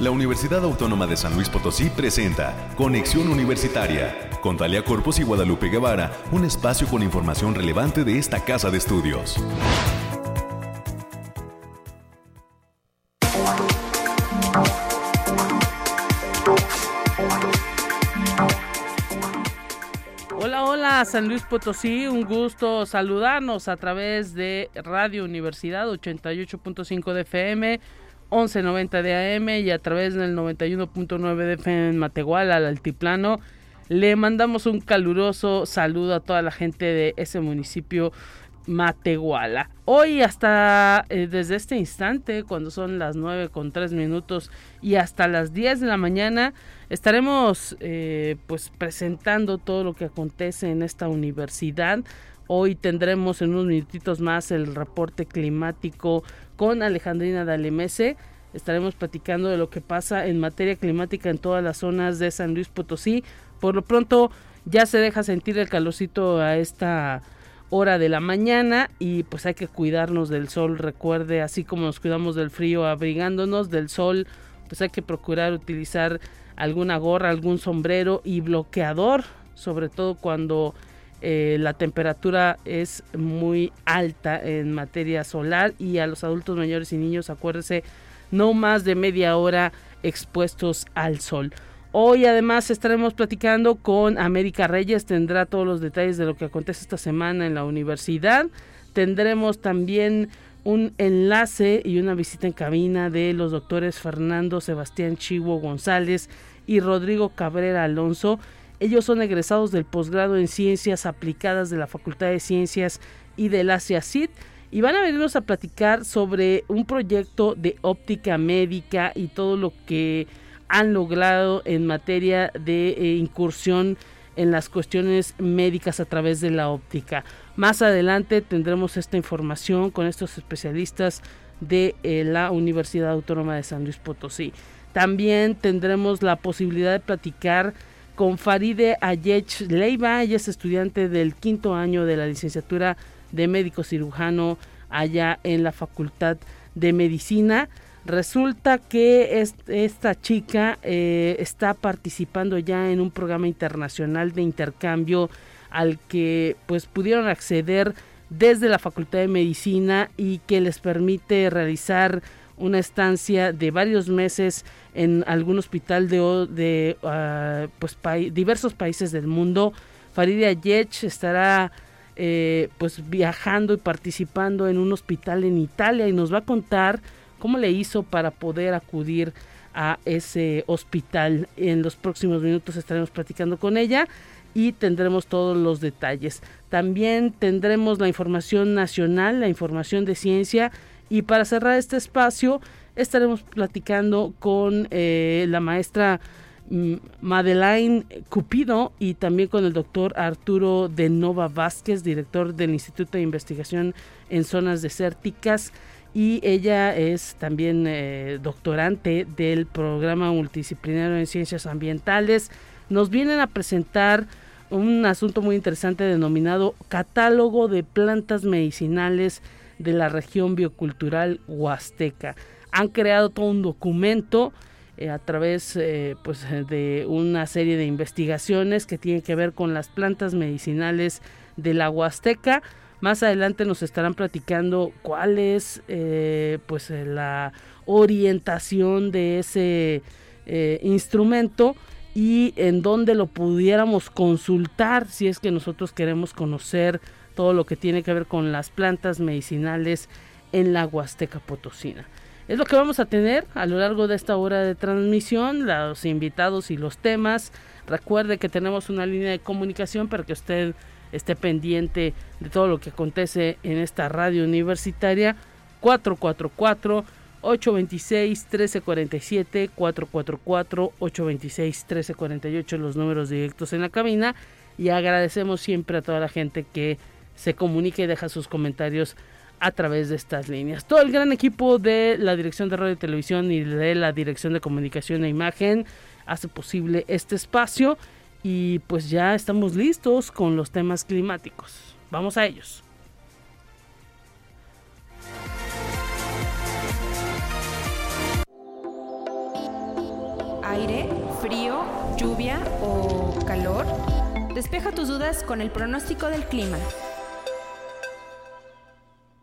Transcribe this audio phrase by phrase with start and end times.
[0.00, 5.68] la Universidad Autónoma de San Luis Potosí presenta Conexión Universitaria con Talia Corpus y Guadalupe
[5.68, 9.36] Guevara, un espacio con información relevante de esta casa de estudios.
[20.34, 27.20] Hola, hola, San Luis Potosí, un gusto saludarnos a través de Radio Universidad 88.5 de
[27.20, 27.80] FM,
[28.30, 33.40] 1190 de AM y a través del 91.9 de FM en Matehuala, al Altiplano.
[33.88, 38.12] Le mandamos un caluroso saludo a toda la gente de ese municipio
[38.66, 39.70] Matehuala.
[39.84, 45.26] Hoy hasta eh, desde este instante, cuando son las 9 con 3 minutos y hasta
[45.26, 46.54] las 10 de la mañana,
[46.88, 52.00] estaremos eh, pues presentando todo lo que acontece en esta universidad.
[52.46, 56.22] Hoy tendremos en unos minutitos más el reporte climático
[56.60, 58.18] con Alejandrina Dalemese.
[58.52, 62.52] Estaremos platicando de lo que pasa en materia climática en todas las zonas de San
[62.52, 63.24] Luis Potosí.
[63.60, 64.30] Por lo pronto
[64.66, 67.22] ya se deja sentir el calorcito a esta
[67.70, 70.76] hora de la mañana y pues hay que cuidarnos del sol.
[70.76, 74.26] Recuerde, así como nos cuidamos del frío abrigándonos del sol,
[74.68, 76.20] pues hay que procurar utilizar
[76.56, 80.74] alguna gorra, algún sombrero y bloqueador, sobre todo cuando
[81.22, 86.96] eh, la temperatura es muy alta en materia solar y a los adultos mayores y
[86.96, 87.84] niños acuérdese
[88.30, 91.52] no más de media hora expuestos al sol.
[91.92, 96.82] Hoy además estaremos platicando con América Reyes, tendrá todos los detalles de lo que acontece
[96.82, 98.46] esta semana en la universidad.
[98.92, 100.28] Tendremos también
[100.62, 106.28] un enlace y una visita en cabina de los doctores Fernando Sebastián Chivo González
[106.66, 108.38] y Rodrigo Cabrera Alonso.
[108.80, 113.00] Ellos son egresados del posgrado en Ciencias Aplicadas de la Facultad de Ciencias
[113.36, 114.30] y del Asia CID
[114.70, 119.72] y van a venirnos a platicar sobre un proyecto de óptica médica y todo lo
[119.86, 120.26] que
[120.68, 123.98] han logrado en materia de eh, incursión
[124.36, 127.24] en las cuestiones médicas a través de la óptica.
[127.56, 131.20] Más adelante tendremos esta información con estos especialistas
[131.60, 134.54] de eh, la Universidad Autónoma de San Luis Potosí.
[134.92, 137.74] También tendremos la posibilidad de platicar
[138.20, 142.98] con Faride Ayech Leiva, ella es estudiante del quinto año de la licenciatura
[143.32, 144.58] de médico cirujano
[144.90, 146.36] allá en la Facultad
[146.74, 147.70] de Medicina.
[148.04, 155.30] Resulta que esta chica eh, está participando ya en un programa internacional de intercambio
[155.70, 157.94] al que pues pudieron acceder
[158.28, 162.20] desde la Facultad de Medicina y que les permite realizar
[162.60, 167.96] una estancia de varios meses en algún hospital de, de ah, pues,
[168.32, 169.72] diversos países del mundo.
[170.12, 171.72] Farida Yech estará
[172.16, 177.00] eh, pues viajando y participando en un hospital en Italia y nos va a contar
[177.38, 179.32] cómo le hizo para poder acudir
[179.72, 181.48] a ese hospital.
[181.56, 184.06] En los próximos minutos estaremos platicando con ella
[184.52, 186.42] y tendremos todos los detalles.
[186.68, 190.72] También tendremos la información nacional, la información de ciencia
[191.10, 192.62] y para cerrar este espacio
[192.96, 196.20] estaremos platicando con eh, la maestra
[196.70, 203.18] Mm, Madeleine Cupido y también con el doctor Arturo de Nova Vázquez, director del Instituto
[203.18, 203.92] de Investigación
[204.28, 205.72] en Zonas Desérticas.
[206.14, 212.52] Y ella es también eh, doctorante del programa multidisciplinario en ciencias ambientales.
[212.88, 214.28] Nos vienen a presentar
[214.70, 219.42] un asunto muy interesante denominado Catálogo de Plantas Medicinales
[219.80, 222.36] de la región biocultural huasteca.
[222.70, 224.52] Han creado todo un documento
[224.98, 229.72] eh, a través eh, pues, de una serie de investigaciones que tienen que ver con
[229.72, 231.22] las plantas medicinales
[231.56, 232.62] de la Huasteca.
[233.00, 237.54] Más adelante nos estarán platicando cuál es eh, pues la
[237.86, 240.02] orientación de ese
[240.82, 241.76] instrumento
[242.12, 247.00] y en dónde lo pudiéramos consultar si es que nosotros queremos conocer
[247.34, 250.08] todo lo que tiene que ver con las plantas medicinales
[250.52, 252.06] en la Huasteca Potosina.
[252.48, 256.04] Es lo que vamos a tener a lo largo de esta hora de transmisión, los
[256.04, 257.52] invitados y los temas.
[257.86, 260.74] Recuerde que tenemos una línea de comunicación para que usted
[261.12, 265.36] esté pendiente de todo lo que acontece en esta radio universitaria
[265.80, 267.04] 444
[267.42, 274.34] 826 1347 444 826 1348 los números directos en la cabina
[274.76, 276.98] y agradecemos siempre a toda la gente que
[277.40, 279.16] se comunica y deja sus comentarios
[279.60, 280.84] a través de estas líneas.
[280.84, 284.52] Todo el gran equipo de la Dirección de Radio y Televisión y de la Dirección
[284.52, 285.86] de Comunicación e Imagen
[286.26, 287.96] hace posible este espacio
[288.42, 291.94] y pues ya estamos listos con los temas climáticos.
[292.10, 292.82] Vamos a ellos.
[300.62, 301.08] aire,
[301.40, 301.82] frío,
[302.16, 303.84] lluvia o calor?
[304.54, 306.78] Despeja tus dudas con el pronóstico del clima.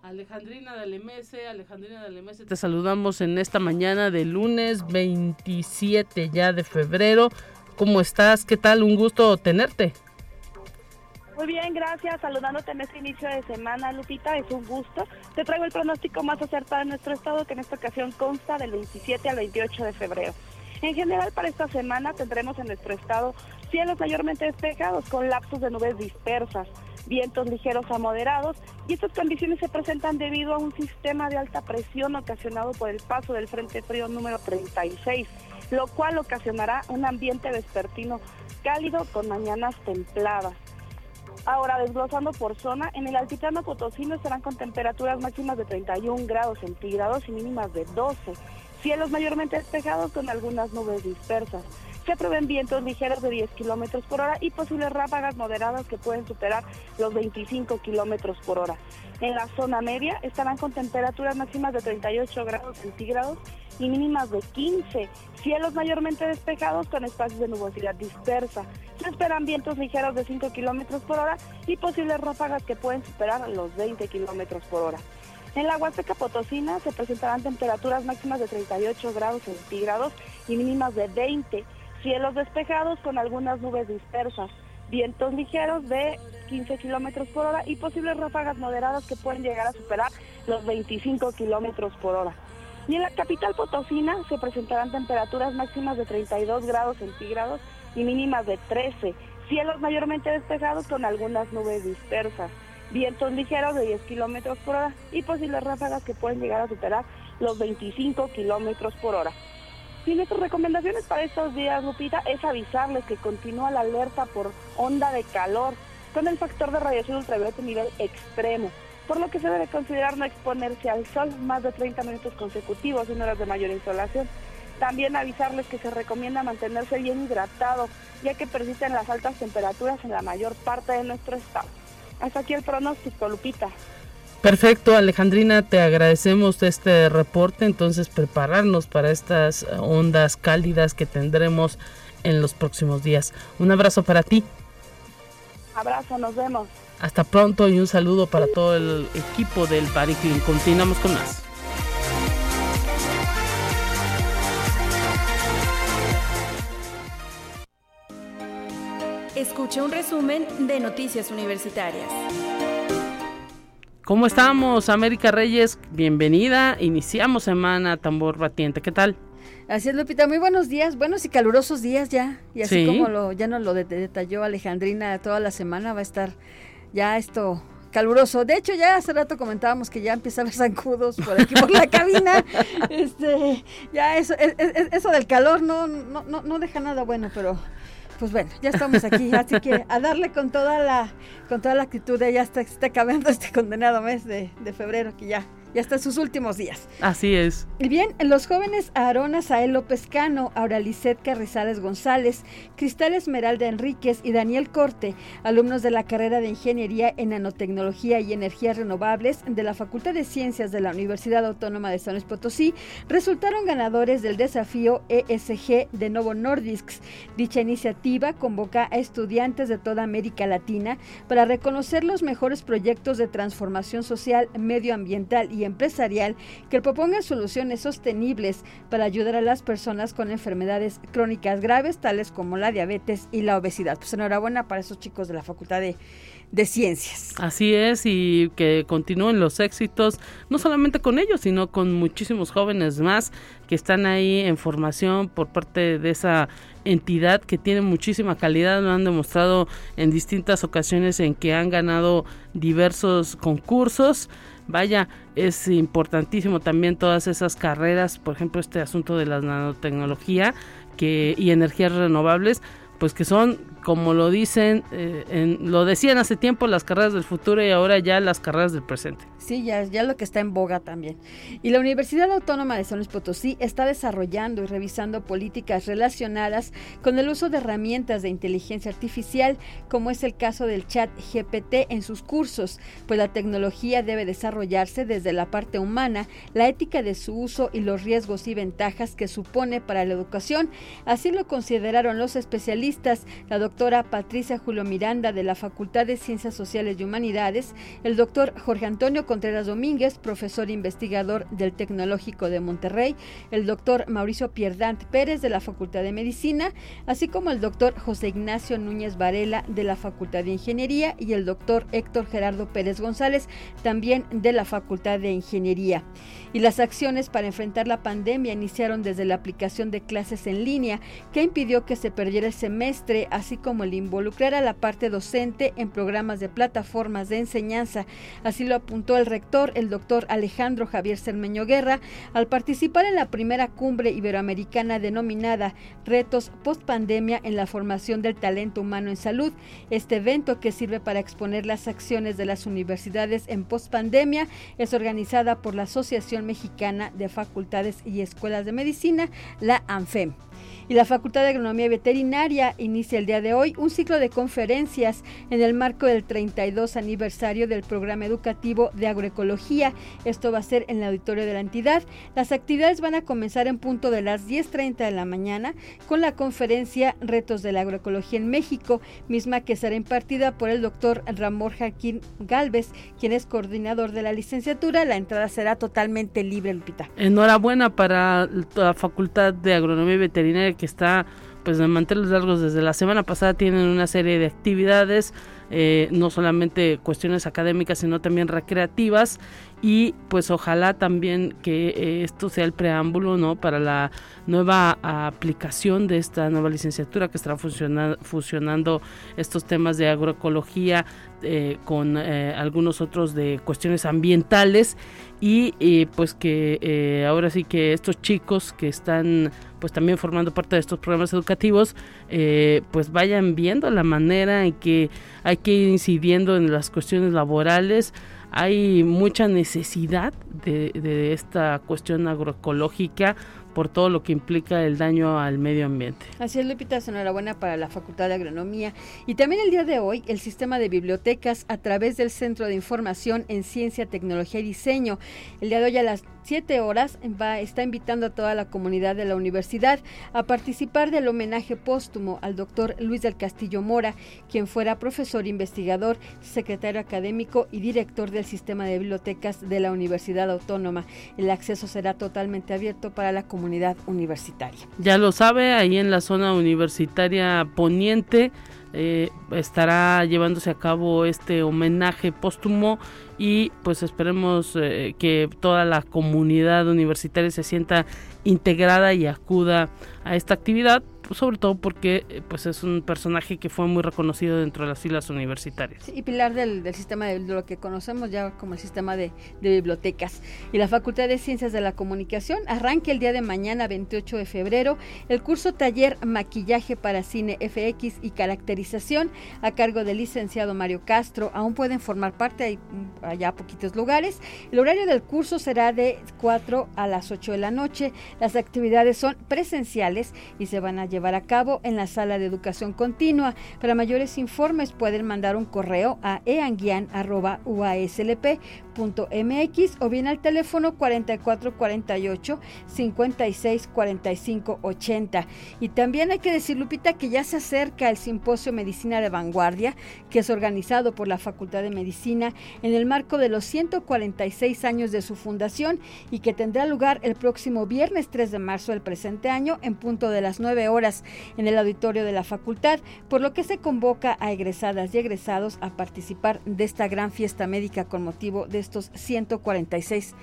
[0.08, 6.54] Alejandrina de Alemese, Alejandrina de Alemese, te saludamos en esta mañana de lunes 27 ya
[6.54, 7.30] de febrero.
[7.76, 8.46] ¿Cómo estás?
[8.46, 8.84] ¿Qué tal?
[8.84, 9.92] Un gusto tenerte.
[11.36, 12.22] Muy bien, gracias.
[12.22, 15.06] Saludándote en este inicio de semana, Lupita, es un gusto.
[15.36, 18.72] Te traigo el pronóstico más acertado de nuestro estado, que en esta ocasión consta del
[18.72, 20.34] 27 al 28 de febrero.
[20.82, 23.36] En general, para esta semana tendremos en nuestro estado
[23.72, 26.68] cielos mayormente despejados con lapsos de nubes dispersas,
[27.08, 28.58] vientos ligeros a moderados
[28.88, 33.02] y estas condiciones se presentan debido a un sistema de alta presión ocasionado por el
[33.02, 35.28] paso del Frente Frío número 36,
[35.72, 38.20] lo cual ocasionará un ambiente vespertino
[38.64, 40.54] cálido con mañanas templadas.
[41.46, 46.60] Ahora, desglosando por zona, en el altiplano potosino estarán con temperaturas máximas de 31 grados
[46.60, 48.34] centígrados y mínimas de 12.
[48.82, 51.64] Cielos mayormente despejados con algunas nubes dispersas.
[52.08, 56.26] Se prevén vientos ligeros de 10 kilómetros por hora y posibles ráfagas moderadas que pueden
[56.26, 56.64] superar
[56.98, 58.78] los 25 kilómetros por hora.
[59.20, 63.38] En la zona media estarán con temperaturas máximas de 38 grados centígrados
[63.78, 65.10] y mínimas de 15.
[65.44, 68.64] Cielos mayormente despejados con espacios de nubosidad dispersa.
[69.04, 73.50] Se esperan vientos ligeros de 5 kilómetros por hora y posibles ráfagas que pueden superar
[73.50, 74.98] los 20 kilómetros por hora.
[75.56, 80.14] En la Huasteca Potosina se presentarán temperaturas máximas de 38 grados centígrados
[80.48, 81.66] y mínimas de 20.
[82.02, 84.50] Cielos despejados con algunas nubes dispersas.
[84.90, 89.74] Vientos ligeros de 15 kilómetros por hora y posibles ráfagas moderadas que pueden llegar a
[89.74, 90.12] superar
[90.46, 92.34] los 25 kilómetros por hora.
[92.88, 97.60] Y en la capital potosina se presentarán temperaturas máximas de 32 grados centígrados
[97.96, 99.14] y mínimas de 13.
[99.50, 102.50] Cielos mayormente despejados con algunas nubes dispersas.
[102.92, 107.04] Vientos ligeros de 10 kilómetros por hora y posibles ráfagas que pueden llegar a superar
[107.42, 109.32] los 25 kilómetros por hora.
[110.08, 115.12] Y nuestras recomendaciones para estos días, Lupita, es avisarles que continúa la alerta por onda
[115.12, 115.74] de calor
[116.14, 118.72] con el factor de radiación ultravioleta nivel extremo
[119.08, 123.10] por lo que se debe considerar no exponerse al sol más de 30 minutos consecutivos
[123.10, 124.28] en horas de mayor insolación.
[124.80, 127.88] También avisarles que se recomienda mantenerse bien hidratado,
[128.22, 131.70] ya que persisten las altas temperaturas en la mayor parte de nuestro estado.
[132.20, 133.70] Hasta aquí el pronóstico, Lupita.
[134.42, 137.66] Perfecto, Alejandrina, te agradecemos este reporte.
[137.66, 141.78] Entonces, prepararnos para estas ondas cálidas que tendremos
[142.24, 143.34] en los próximos días.
[143.60, 144.44] Un abrazo para ti.
[145.76, 146.68] Abrazo, nos vemos.
[147.00, 150.40] Hasta pronto y un saludo para todo el equipo del Bariclin.
[150.40, 151.44] Continuamos con más.
[159.36, 162.10] Escuche un resumen de Noticias Universitarias.
[164.08, 165.78] ¿Cómo estamos, América Reyes?
[165.92, 166.78] Bienvenida.
[166.80, 168.80] Iniciamos semana tambor batiente.
[168.80, 169.18] ¿Qué tal?
[169.68, 170.30] Así es, Lupita.
[170.30, 172.40] Muy buenos días, buenos y calurosos días ya.
[172.56, 176.32] Y así como lo, ya nos lo detalló Alejandrina, toda la semana va a estar
[176.94, 177.62] ya esto
[177.92, 178.46] caluroso.
[178.46, 181.70] De hecho, ya hace rato comentábamos que ya empieza a haber zancudos por aquí por
[181.70, 182.46] la cabina.
[182.90, 187.60] Este, ya eso, eso del calor no, no, no, deja nada bueno, pero
[188.20, 191.12] pues bueno, ya estamos aquí, así que a darle con toda la,
[191.50, 195.28] con toda la actitud, ya está, está acabando este condenado mes de, de febrero que
[195.28, 196.88] ya y hasta sus últimos días.
[197.02, 197.68] Así es.
[197.80, 202.44] Y bien, los jóvenes Aarona Sael López Cano, Auralicet Carrizales González,
[202.76, 208.34] Cristal Esmeralda Enríquez y Daniel Corte, alumnos de la carrera de Ingeniería en Nanotecnología y
[208.34, 212.74] Energías Renovables de la Facultad de Ciencias de la Universidad Autónoma de San Luis Potosí,
[213.08, 216.90] resultaron ganadores del desafío ESG de Novo Nordisk.
[217.36, 220.98] Dicha iniciativa convoca a estudiantes de toda América Latina
[221.28, 226.36] para reconocer los mejores proyectos de transformación social, medioambiental y empresarial
[226.70, 232.58] que propongan soluciones sostenibles para ayudar a las personas con enfermedades crónicas graves, tales como
[232.58, 233.98] la diabetes y la obesidad.
[233.98, 235.96] Pues enhorabuena para esos chicos de la Facultad de,
[236.66, 237.34] Ciencias.
[237.38, 243.00] Así es, y que continúen los éxitos, no solamente con ellos, sino con muchísimos jóvenes
[243.02, 243.34] más
[243.68, 246.48] que están ahí en formación por parte de esa
[246.86, 252.26] entidad que tiene muchísima calidad, lo han demostrado en distintas ocasiones en que han ganado
[252.54, 254.30] diversos concursos
[254.68, 260.54] vaya, es importantísimo también todas esas carreras, por ejemplo, este asunto de la nanotecnología
[260.96, 262.62] que, y energías renovables,
[263.00, 267.64] pues que son como lo dicen, eh, lo decían hace tiempo, las carreras del futuro
[267.64, 269.24] y ahora ya las carreras del presente.
[269.38, 271.16] Sí, ya, ya lo que está en boga también.
[271.64, 277.18] Y la Universidad Autónoma de San Luis Potosí está desarrollando y revisando políticas relacionadas con
[277.18, 282.02] el uso de herramientas de inteligencia artificial, como es el caso del chat GPT en
[282.02, 287.40] sus cursos, pues la tecnología debe desarrollarse desde la parte humana, la ética de su
[287.40, 290.70] uso y los riesgos y ventajas que supone para la educación.
[291.06, 296.56] Así lo consideraron los especialistas, la doctora Patricia Julio Miranda de la Facultad de Ciencias
[296.56, 303.16] Sociales y Humanidades, el doctor Jorge Antonio Contreras Domínguez, profesor investigador del Tecnológico de Monterrey,
[303.52, 306.74] el doctor Mauricio Pierdant Pérez de la Facultad de Medicina,
[307.06, 311.46] así como el doctor José Ignacio Núñez Varela de la Facultad de Ingeniería y el
[311.46, 313.48] doctor Héctor Gerardo Pérez González,
[313.84, 316.04] también de la Facultad de Ingeniería.
[316.52, 321.00] Y las acciones para enfrentar la pandemia iniciaron desde la aplicación de clases en línea
[321.32, 325.74] que impidió que se perdiera el semestre, así como el involucrar a la parte docente
[325.76, 328.06] en programas de plataformas de enseñanza.
[328.44, 332.00] Así lo apuntó el rector, el doctor Alejandro Javier Cermeño Guerra,
[332.34, 338.36] al participar en la primera cumbre iberoamericana denominada Retos Post Pandemia en la formación del
[338.36, 339.52] talento humano en salud.
[339.90, 344.48] Este evento que sirve para exponer las acciones de las universidades en post pandemia
[344.78, 350.34] es organizada por la Asociación Mexicana de Facultades y Escuelas de Medicina, la ANFEM
[350.90, 355.24] y la Facultad de Agronomía Veterinaria inicia el día de hoy un ciclo de conferencias
[355.50, 359.94] en el marco del 32 aniversario del programa educativo de agroecología.
[360.24, 362.04] Esto va a ser en el auditorio de la entidad.
[362.36, 365.74] Las actividades van a comenzar en punto de las 10.30 de la mañana
[366.08, 370.82] con la conferencia Retos de la Agroecología en México, misma que será impartida por el
[370.82, 375.04] doctor Ramón Jaquín Galvez, quien es coordinador de la licenciatura.
[375.04, 377.10] La entrada será totalmente libre, Lupita.
[377.18, 381.26] Enhorabuena para la Facultad de Agronomía Veterinaria que está
[381.64, 385.34] pues de mantenerlos largos desde la semana pasada tienen una serie de actividades
[385.70, 389.40] eh, no solamente cuestiones académicas sino también recreativas.
[389.82, 394.12] Y pues ojalá también que eh, esto sea el preámbulo no para la
[394.48, 399.02] nueva aplicación de esta nueva licenciatura que estará fusionando
[399.36, 401.06] estos temas de agroecología
[401.44, 404.98] eh, con algunos otros de cuestiones ambientales
[405.40, 410.80] y pues que ahora sí que estos chicos que están pues también formando parte de
[410.80, 411.96] estos programas educativos,
[412.30, 415.10] eh, pues vayan viendo la manera en que
[415.44, 418.14] hay que ir incidiendo en las cuestiones laborales.
[418.52, 423.36] Hay mucha necesidad de, de esta cuestión agroecológica
[423.78, 426.26] por todo lo que implica el daño al medio ambiente.
[426.40, 428.92] Así es, Lupita, enhorabuena para la Facultad de Agronomía.
[429.28, 432.74] Y también el día de hoy, el sistema de bibliotecas a través del Centro de
[432.74, 435.20] Información en Ciencia, Tecnología y Diseño.
[435.62, 439.18] El día de hoy a las 7 horas va, está invitando a toda la comunidad
[439.18, 440.00] de la universidad
[440.32, 444.16] a participar del homenaje póstumo al doctor Luis del Castillo Mora,
[444.50, 450.50] quien fuera profesor investigador, secretario académico y director del sistema de bibliotecas de la Universidad
[450.50, 451.04] Autónoma.
[451.38, 454.88] El acceso será totalmente abierto para la comunidad universitaria.
[455.00, 458.54] Ya lo sabe, ahí en la zona universitaria poniente
[458.94, 463.00] eh, estará llevándose a cabo este homenaje póstumo
[463.38, 468.06] y pues esperemos eh, que toda la comunidad universitaria se sienta
[468.44, 469.90] integrada y acuda
[470.24, 471.04] a esta actividad
[471.36, 475.00] sobre todo porque eh, pues es un personaje que fue muy reconocido dentro de las
[475.00, 476.10] filas universitarias.
[476.14, 479.32] y pilar del, sistema de, lo que conocemos ya como el sistema de,
[479.62, 480.42] bibliotecas.
[480.72, 484.46] Y la Facultad de Ciencias de la Comunicación arranca el día de mañana, 28 de
[484.46, 484.98] febrero,
[485.30, 489.32] el curso taller Maquillaje para Cine FX y Caracterización
[489.62, 491.52] a cargo del licenciado Mario Castro.
[491.54, 494.40] Aún pueden formar parte, hay mm, allá poquitos lugares.
[494.72, 498.14] El horario del curso será de 4 a las 8 de la noche.
[498.40, 502.38] Las actividades son presenciales y se van a llevar llevar a cabo en la sala
[502.38, 503.56] de educación continua.
[503.82, 506.42] Para mayores informes pueden mandar un correo a
[510.00, 515.48] o bien al teléfono 4448 56 45 80.
[515.80, 519.96] Y también hay que decir, Lupita, que ya se acerca el simposio Medicina de Vanguardia,
[520.30, 525.12] que es organizado por la Facultad de Medicina en el marco de los 146 años
[525.12, 526.00] de su fundación
[526.32, 530.30] y que tendrá lugar el próximo viernes 3 de marzo del presente año en punto
[530.30, 531.24] de las 9 horas
[531.58, 535.78] en el auditorio de la facultad, por lo que se convoca a egresadas y egresados
[535.82, 540.34] a participar de esta gran fiesta médica con motivo de estos 146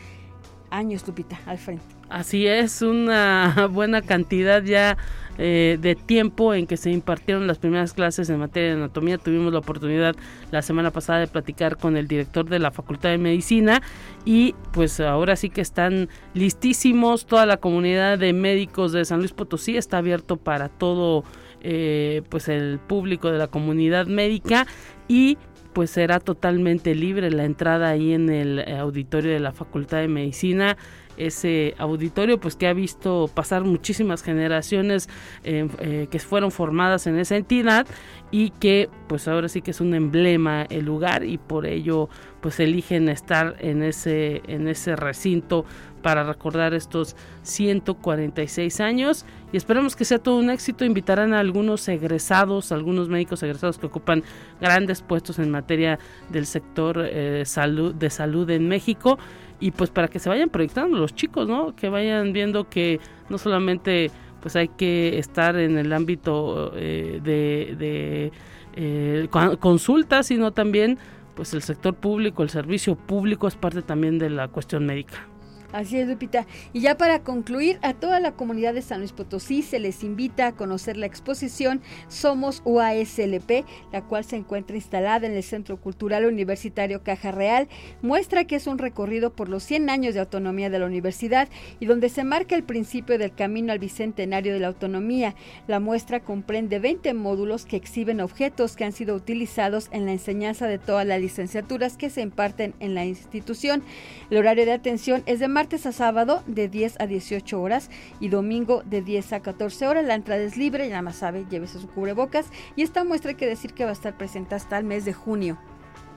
[0.71, 1.85] años, Lupita, al frente.
[2.11, 4.97] Así es, una buena cantidad ya
[5.39, 9.19] eh, de tiempo en que se impartieron las primeras clases en materia de anatomía.
[9.19, 10.15] Tuvimos la oportunidad
[10.51, 13.83] la semana pasada de platicar con el director de la Facultad de Medicina
[14.25, 17.27] y pues ahora sí que están listísimos.
[17.27, 21.25] Toda la comunidad de médicos de San Luis Potosí está abierto para todo
[21.63, 24.67] eh, pues el público de la comunidad médica
[25.09, 25.39] y
[25.75, 30.77] pues será totalmente libre la entrada ahí en el auditorio de la Facultad de Medicina.
[31.17, 35.09] Ese auditorio pues que ha visto pasar muchísimas generaciones
[35.45, 37.87] eh, eh, que fueron formadas en esa entidad
[38.33, 42.09] y que pues ahora sí que es un emblema el lugar y por ello
[42.41, 45.65] pues eligen estar en ese en ese recinto
[46.05, 50.85] para recordar estos 146 años y esperemos que sea todo un éxito.
[50.85, 54.23] Invitarán a algunos egresados, algunos médicos egresados que ocupan
[54.61, 59.19] grandes puestos en materia del sector eh, salud, de salud en México
[59.61, 61.75] y pues para que se vayan proyectando los chicos, ¿no?
[61.75, 64.11] Que vayan viendo que no solamente
[64.43, 68.33] pues hay que estar en el ámbito eh, de, de
[68.75, 70.99] eh, consulta, sino también
[71.35, 75.29] pues el sector público, el servicio público es parte también de la cuestión médica.
[75.75, 76.47] Así es, Lupita.
[76.73, 80.47] Y ya para concluir, a toda la comunidad de San Luis Potosí se les invita
[80.47, 86.27] a conocer la exposición Somos UASLP, la cual se encuentra instalada en el Centro Cultural
[86.27, 87.67] Universitario Caja Real.
[88.03, 91.49] Muestra que es un recorrido por los 100 años de autonomía de la universidad
[91.81, 95.35] y donde se marca el principio del camino al bicentenario de la autonomía.
[95.67, 100.69] La muestra comprende 20 módulos que exhiben objetos que han sido utilizados en la enseñanza
[100.69, 103.83] de todas las licenciaturas que se imparten en la institución.
[104.31, 107.89] El horario de atención es de martes a sábado de 10 a 18 horas
[108.21, 110.05] y domingo de 10 a 14 horas.
[110.05, 112.51] La entrada es libre, ya más sabe, llévese su cubrebocas.
[112.77, 115.15] Y esta muestra hay que decir que va a estar presente hasta el mes de
[115.15, 115.57] junio.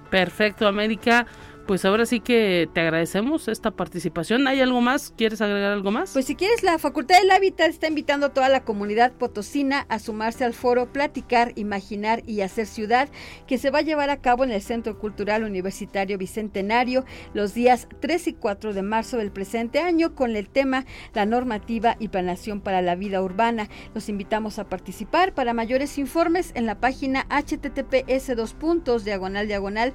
[0.10, 1.28] Perfecto, América
[1.68, 4.48] pues ahora sí que te agradecemos esta participación.
[4.48, 5.14] ¿Hay algo más?
[5.18, 6.14] ¿Quieres agregar algo más?
[6.14, 10.00] Pues si quieres, la Facultad del Hábitat está invitando a toda la comunidad potosina a
[10.00, 13.10] sumarse al foro Platicar, Imaginar y Hacer Ciudad,
[13.48, 17.90] que se va a llevar a cabo en el Centro Cultural Universitario Bicentenario los días
[18.00, 22.62] 3 y 4 de marzo del presente año con el tema La normativa y planación
[22.62, 23.68] para la vida urbana.
[23.94, 25.34] Los invitamos a participar.
[25.34, 29.94] Para mayores informes en la página https dos puntos diagonal diagonal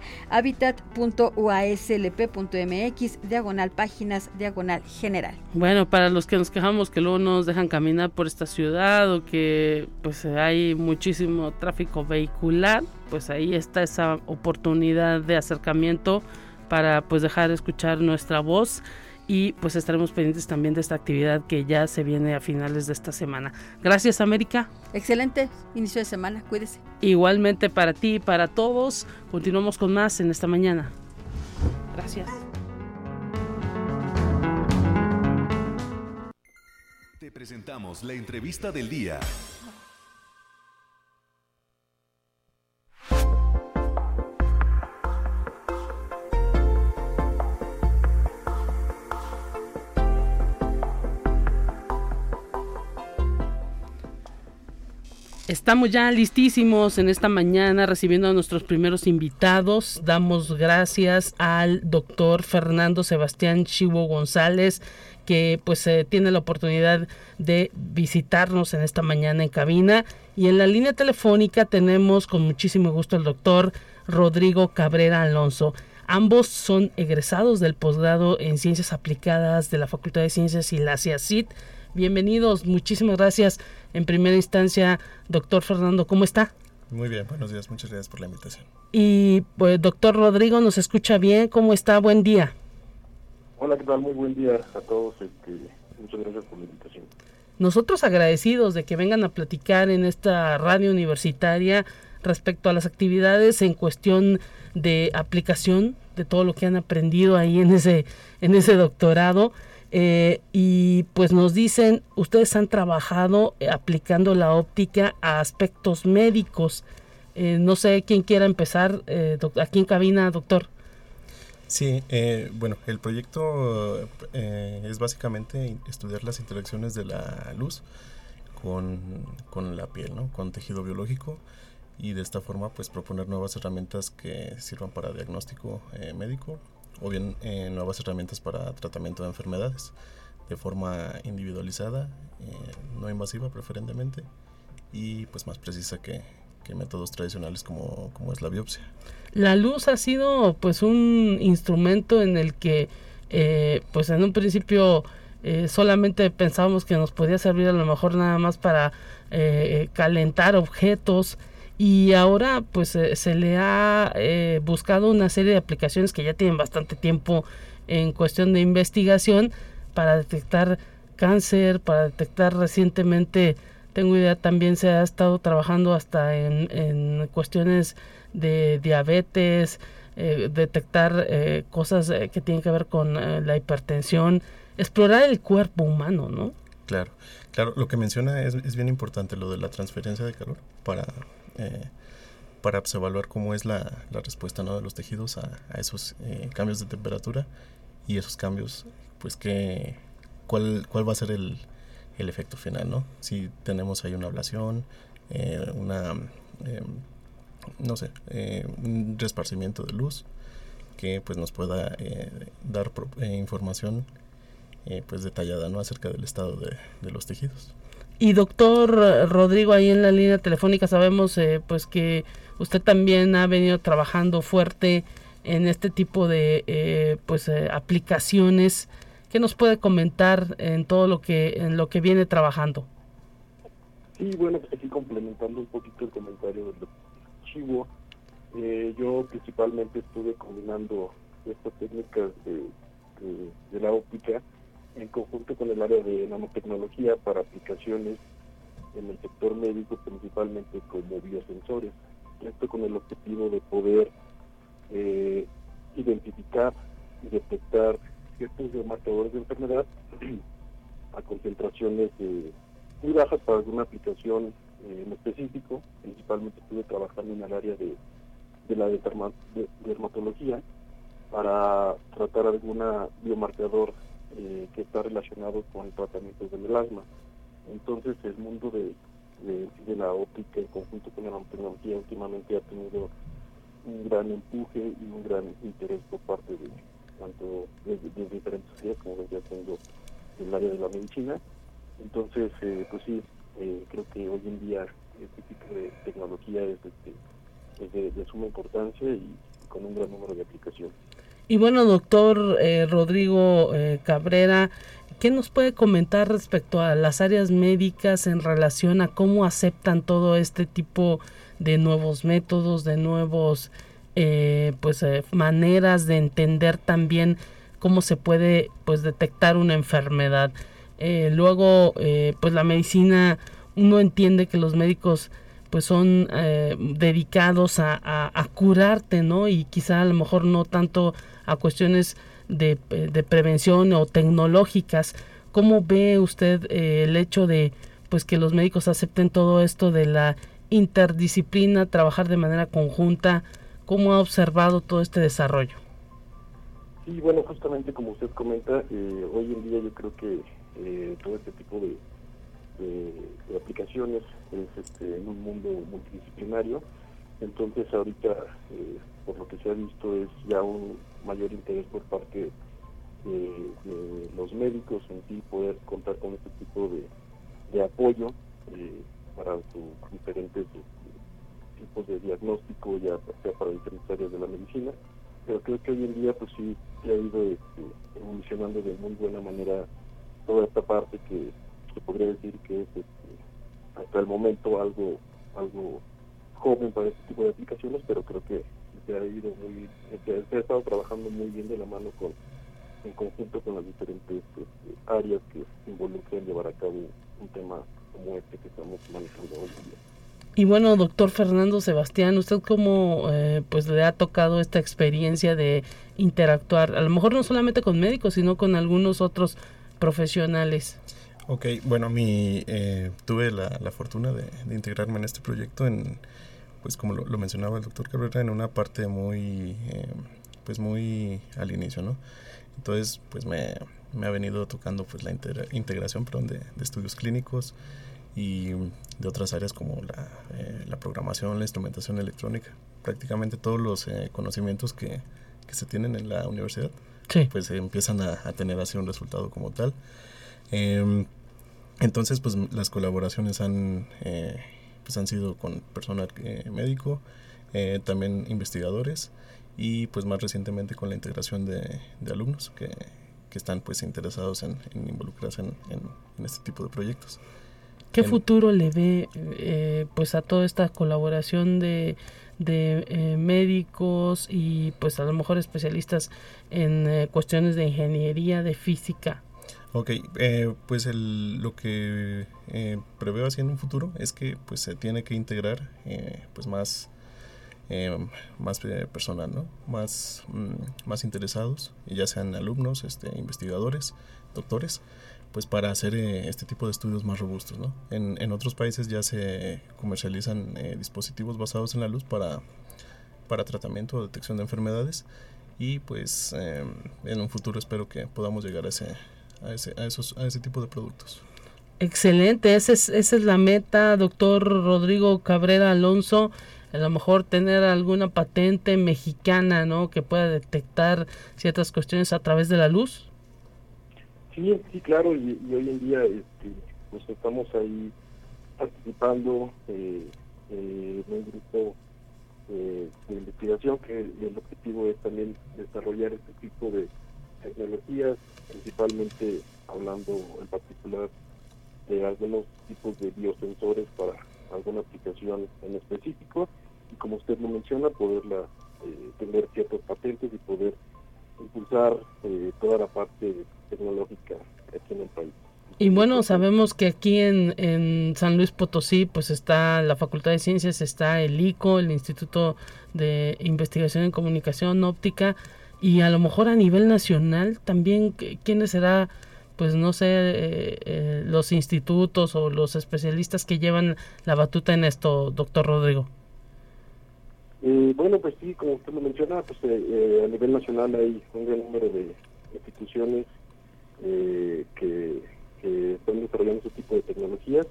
[1.62, 5.35] slp.mx, diagonal páginas, diagonal general.
[5.54, 9.25] Bueno, para los que nos quejamos que luego nos dejan caminar por esta ciudad o
[9.25, 16.23] que pues hay muchísimo tráfico vehicular, pues ahí está esa oportunidad de acercamiento
[16.69, 18.83] para pues dejar de escuchar nuestra voz
[19.26, 22.92] y pues estaremos pendientes también de esta actividad que ya se viene a finales de
[22.92, 23.52] esta semana.
[23.83, 24.69] Gracias América.
[24.92, 26.80] Excelente inicio de semana, cuídese.
[27.00, 29.06] Igualmente para ti y para todos.
[29.30, 30.91] Continuamos con más en esta mañana.
[31.95, 32.29] Gracias.
[37.19, 39.21] Te presentamos la entrevista del día.
[55.49, 60.00] Estamos ya listísimos en esta mañana recibiendo a nuestros primeros invitados.
[60.05, 64.83] Damos gracias al doctor Fernando Sebastián Chivo González,
[65.26, 70.05] que pues eh, tiene la oportunidad de visitarnos en esta mañana en cabina.
[70.37, 73.73] Y en la línea telefónica tenemos con muchísimo gusto al doctor
[74.07, 75.75] Rodrigo Cabrera Alonso.
[76.07, 80.97] Ambos son egresados del posgrado en Ciencias Aplicadas de la Facultad de Ciencias y la
[80.97, 81.50] CIACIT
[81.95, 83.61] Bienvenidos, muchísimas gracias.
[83.93, 86.55] En primera instancia, doctor Fernando, ¿cómo está?
[86.91, 88.65] Muy bien, buenos días, muchas gracias por la invitación.
[88.93, 91.49] Y pues, doctor Rodrigo, ¿nos escucha bien?
[91.49, 91.99] ¿Cómo está?
[91.99, 92.55] Buen día.
[93.59, 94.00] Hola, ¿qué tal?
[94.00, 95.15] Muy buen día a todos.
[95.21, 95.52] Este,
[96.00, 97.05] muchas gracias por la invitación.
[97.59, 101.85] Nosotros agradecidos de que vengan a platicar en esta radio universitaria
[102.23, 104.41] respecto a las actividades en cuestión
[104.75, 108.07] de aplicación de todo lo que han aprendido ahí en ese,
[108.41, 109.52] en ese doctorado.
[109.95, 116.83] Eh, y pues nos dicen, ustedes han trabajado eh, aplicando la óptica a aspectos médicos.
[117.35, 119.02] Eh, no sé quién quiera empezar,
[119.61, 120.69] aquí en cabina, doctor.
[121.67, 122.02] Sí,
[122.52, 127.83] bueno, el proyecto es básicamente estudiar las interacciones de la luz
[128.61, 129.00] con,
[129.49, 130.28] con la piel, ¿no?
[130.33, 131.39] con tejido biológico
[131.99, 135.81] y de esta forma pues proponer nuevas herramientas que sirvan para diagnóstico
[136.15, 136.59] médico
[137.00, 139.93] o bien eh, nuevas herramientas para tratamiento de enfermedades
[140.49, 142.09] de forma individualizada,
[142.41, 142.52] eh,
[143.00, 144.23] no invasiva preferentemente
[144.93, 146.23] y pues más precisa que,
[146.75, 148.83] métodos tradicionales como, como, es la biopsia.
[149.33, 152.89] La luz ha sido pues un instrumento en el que
[153.28, 155.05] eh, pues en un principio
[155.67, 158.93] solamente pensábamos que nos podía servir a lo mejor nada más para
[159.93, 161.37] calentar objetos,
[161.78, 166.56] y ahora pues se le ha eh, buscado una serie de aplicaciones que ya tienen
[166.56, 167.45] bastante tiempo
[167.89, 169.52] en cuestión de investigación
[169.95, 170.78] para detectar
[171.17, 173.56] cáncer, para detectar recientemente
[173.93, 177.97] tengo idea también se ha estado trabajando hasta en, cuestiones
[178.32, 179.80] de diabetes,
[180.17, 184.43] eh, detectar eh, cosas eh, que tienen que ver con la hipertensión,
[184.78, 186.52] explorar el cuerpo humano, ¿no?
[186.87, 187.11] Claro,
[187.52, 191.04] claro, lo que menciona es, es bien importante, lo de la transferencia de calor para,
[192.62, 194.76] para pues, evaluar cómo es la, la respuesta ¿no?
[194.76, 196.15] de los tejidos a, esos
[196.54, 197.47] cambios de temperatura
[198.06, 198.86] y esos cambios,
[199.19, 199.97] pues que,
[200.47, 201.58] cuál, cuál va a ser el,
[202.19, 203.04] el efecto final, ¿no?
[203.21, 204.84] Si tenemos ahí una ablación,
[205.30, 206.10] eh, una,
[206.65, 206.84] em,
[207.78, 210.25] no sé, eh, un resparcimiento de luz
[210.97, 212.30] que pues nos pueda eh,
[212.65, 214.04] dar información
[215.06, 215.78] pues detallada, ¿no?
[215.78, 216.76] Acerca del estado de,
[217.10, 217.73] los tejidos.
[218.23, 222.25] Y doctor Rodrigo, ahí en la línea telefónica sabemos pues que
[222.58, 225.04] usted también ha venido trabajando fuerte
[225.45, 228.89] en este tipo de pues aplicaciones
[229.32, 232.85] ¿Qué nos puede comentar en todo lo que en lo que viene trabajando?
[234.19, 236.89] Sí, bueno, pues aquí complementando un poquito el comentario del
[237.43, 237.87] Chivo,
[238.54, 241.13] eh, yo principalmente estuve combinando
[241.47, 244.43] estas técnicas de, la óptica
[244.97, 248.19] en conjunto con el área de nanotecnología para aplicaciones
[248.95, 251.93] en el sector médico, principalmente como biosensores.
[252.43, 254.11] Esto con el objetivo de poder
[254.91, 255.47] eh,
[255.97, 256.73] identificar
[257.23, 257.99] y detectar
[258.37, 259.87] ciertos marcadores de enfermedad
[261.17, 262.11] a concentraciones
[263.02, 264.52] muy bajas para alguna aplicación
[264.85, 265.81] eh, en específico.
[266.02, 267.95] Principalmente estuve trabajando en el área de,
[268.75, 270.63] la dermatología
[271.31, 272.83] para tratar algún
[273.23, 273.93] biomarcador
[274.36, 277.02] eh, que está relacionado con tratamientos de melasma.
[277.71, 278.95] Entonces el mundo de,
[279.42, 283.08] de, la óptica en conjunto con la tecnología últimamente ha tenido
[283.84, 286.71] un gran empuje y un gran interés por parte de,
[287.18, 289.78] tanto desde, diferentes áreas, como venía siendo
[290.40, 291.40] el área de la medicina.
[292.00, 293.23] Entonces, eh, pues sí,
[293.58, 294.86] eh, creo que hoy en día
[295.21, 299.34] este tipo de tecnología es, este, de, suma importancia y
[299.68, 300.95] con un gran número de aplicaciones.
[301.52, 303.73] Y bueno, doctor eh, Rodrigo
[304.04, 304.71] Cabrera,
[305.21, 310.36] ¿qué nos puede comentar respecto a las áreas médicas en relación a cómo aceptan todo
[310.36, 311.21] este tipo
[311.58, 313.71] de nuevos métodos, de nuevos
[314.17, 317.36] eh, pues eh, maneras de entender también
[317.78, 320.52] cómo se puede pues detectar una enfermedad
[320.99, 321.93] eh, luego
[322.41, 323.38] pues la medicina
[323.76, 325.30] uno entiende que los médicos
[325.71, 326.28] pues son
[326.78, 331.15] dedicados a, curarte no y quizá a lo mejor no tanto
[331.47, 332.17] a cuestiones
[332.49, 335.15] de, de prevención o tecnológicas
[335.52, 337.73] cómo ve usted el hecho de
[338.09, 340.37] pues que los médicos acepten todo esto de la
[340.71, 343.45] interdisciplina trabajar de manera conjunta
[343.87, 345.76] ¿Cómo ha observado todo este desarrollo?
[347.05, 350.41] Sí, bueno, justamente como usted comenta, eh, hoy en día yo creo que
[350.76, 351.97] eh, todo este tipo de,
[353.55, 356.83] aplicaciones es este, en un mundo multidisciplinario.
[357.41, 358.31] Entonces ahorita,
[358.71, 362.50] eh, por lo que se ha visto, es ya un mayor interés por parte
[363.25, 368.28] de, los médicos en sí poder contar con este tipo de, apoyo
[369.37, 370.67] para sus diferentes
[371.78, 374.93] tipos de diagnóstico ya sea para diferentes áreas de la medicina,
[375.47, 377.82] pero creo que hoy en día pues sí, ha ido este,
[378.17, 379.87] evolucionando de muy buena manera
[380.47, 381.50] toda esta parte que
[381.95, 383.02] se podría decir que es este,
[383.97, 385.19] hasta el momento algo
[385.56, 386.00] algo
[386.54, 388.63] joven para este tipo de aplicaciones, pero creo que
[389.06, 389.88] se ha ido muy,
[390.25, 392.32] se, ha estado trabajando muy bien de la mano con
[393.04, 394.62] en conjunto con las diferentes este,
[395.06, 396.93] áreas que involucran llevar a cabo
[397.41, 399.99] un tema como este que estamos manejando hoy en día.
[400.54, 405.82] Y bueno, doctor Fernando Sebastián, ¿usted cómo eh, pues le ha tocado esta experiencia de
[406.19, 409.56] interactuar, a lo mejor no solamente con médicos, sino con algunos otros
[409.99, 410.99] profesionales?
[411.49, 416.19] Ok, bueno, mi, eh, tuve la, fortuna de, integrarme en este proyecto en,
[416.82, 420.12] pues como lo, mencionaba el doctor Cabrera, en una parte muy, eh,
[420.64, 422.16] pues muy al inicio, ¿no?
[422.76, 423.75] Entonces, pues me,
[424.12, 427.75] me ha venido tocando pues la integración perdón, de, de estudios clínicos,
[428.34, 432.71] y de otras áreas como la, eh, la programación, la instrumentación electrónica.
[433.02, 435.21] Prácticamente todos los eh, conocimientos que,
[435.66, 436.90] que, se tienen en la universidad,
[437.50, 439.92] pues empiezan a, tener así un resultado como tal.
[440.71, 441.26] Em,
[442.00, 444.56] entonces, pues las colaboraciones han, eh,
[445.04, 446.28] pues han sido con personal
[446.71, 447.21] médico,
[448.04, 449.30] también investigadores
[449.76, 452.91] y pues más recientemente con la integración de, de alumnos que,
[453.50, 455.75] que, están pues interesados en, involucrarse en,
[456.38, 457.41] en este tipo de proyectos.
[458.12, 462.17] ¿Qué futuro le ve eh, pues a toda esta colaboración de,
[462.58, 466.30] de eh, médicos y pues a lo mejor especialistas
[466.71, 469.43] en eh, cuestiones de ingeniería, de física?
[469.95, 474.81] Ok, eh, pues el, lo que eh, preveo así en un futuro es que pues
[474.81, 477.09] se tiene que integrar eh, pues más
[478.59, 478.81] más
[479.13, 479.67] personal, ¿no?
[479.87, 484.15] Más, mm, más interesados, ya sean alumnos, este, investigadores,
[484.55, 485.02] doctores,
[485.52, 487.95] pues para hacer este tipo de estudios más robustos, ¿no?
[488.09, 492.63] En, en otros países ya se comercializan dispositivos basados en la luz para,
[493.47, 495.26] para tratamiento o detección de enfermedades
[495.78, 499.17] y pues en un futuro espero que podamos llegar a ese,
[499.65, 501.43] a ese, a esos, a ese tipo de productos.
[502.01, 506.51] Excelente, esa es, esa es la meta, doctor Rodrigo Cabrera Alonso.
[506.93, 510.11] A lo mejor tener alguna patente mexicana, ¿no?
[510.11, 513.31] Que pueda detectar ciertas cuestiones a través de la luz.
[514.55, 516.73] Sí, sí, claro, y, hoy en día este,
[517.11, 518.13] pues estamos ahí
[518.77, 520.27] participando eh,
[520.71, 521.95] eh, en un grupo
[522.69, 527.07] eh, de investigación que el objetivo es también desarrollar este tipo de
[527.63, 528.37] tecnologías,
[528.69, 531.29] principalmente hablando en particular
[532.09, 534.33] de algunos tipos de biosensores para
[534.73, 536.69] alguna aplicación en específico
[537.13, 538.67] y como usted lo menciona, poderla
[539.05, 540.95] eh, tener ciertas patentes y poder
[541.61, 543.55] impulsar eh, toda la parte
[543.91, 544.55] tecnológica
[544.89, 545.53] aquí en el país.
[545.99, 550.59] Y bueno, sabemos que aquí en, en, San Luis Potosí pues está la Facultad de
[550.59, 552.77] Ciencias, está el ICO, el Instituto
[553.13, 555.55] de Investigación en Comunicación Óptica,
[556.02, 558.32] y a lo mejor a nivel nacional también
[558.65, 559.28] quiénes será
[559.76, 565.04] pues no sé eh, eh, los institutos o los especialistas que llevan la batuta en
[565.04, 566.26] esto doctor Rodrigo
[567.82, 571.78] eh, bueno pues sí como usted lo menciona pues a nivel nacional hay un gran
[571.78, 572.34] número de
[572.75, 573.47] instituciones
[574.21, 575.41] que,
[575.82, 577.88] están desarrollando ese tipo de tecnologías.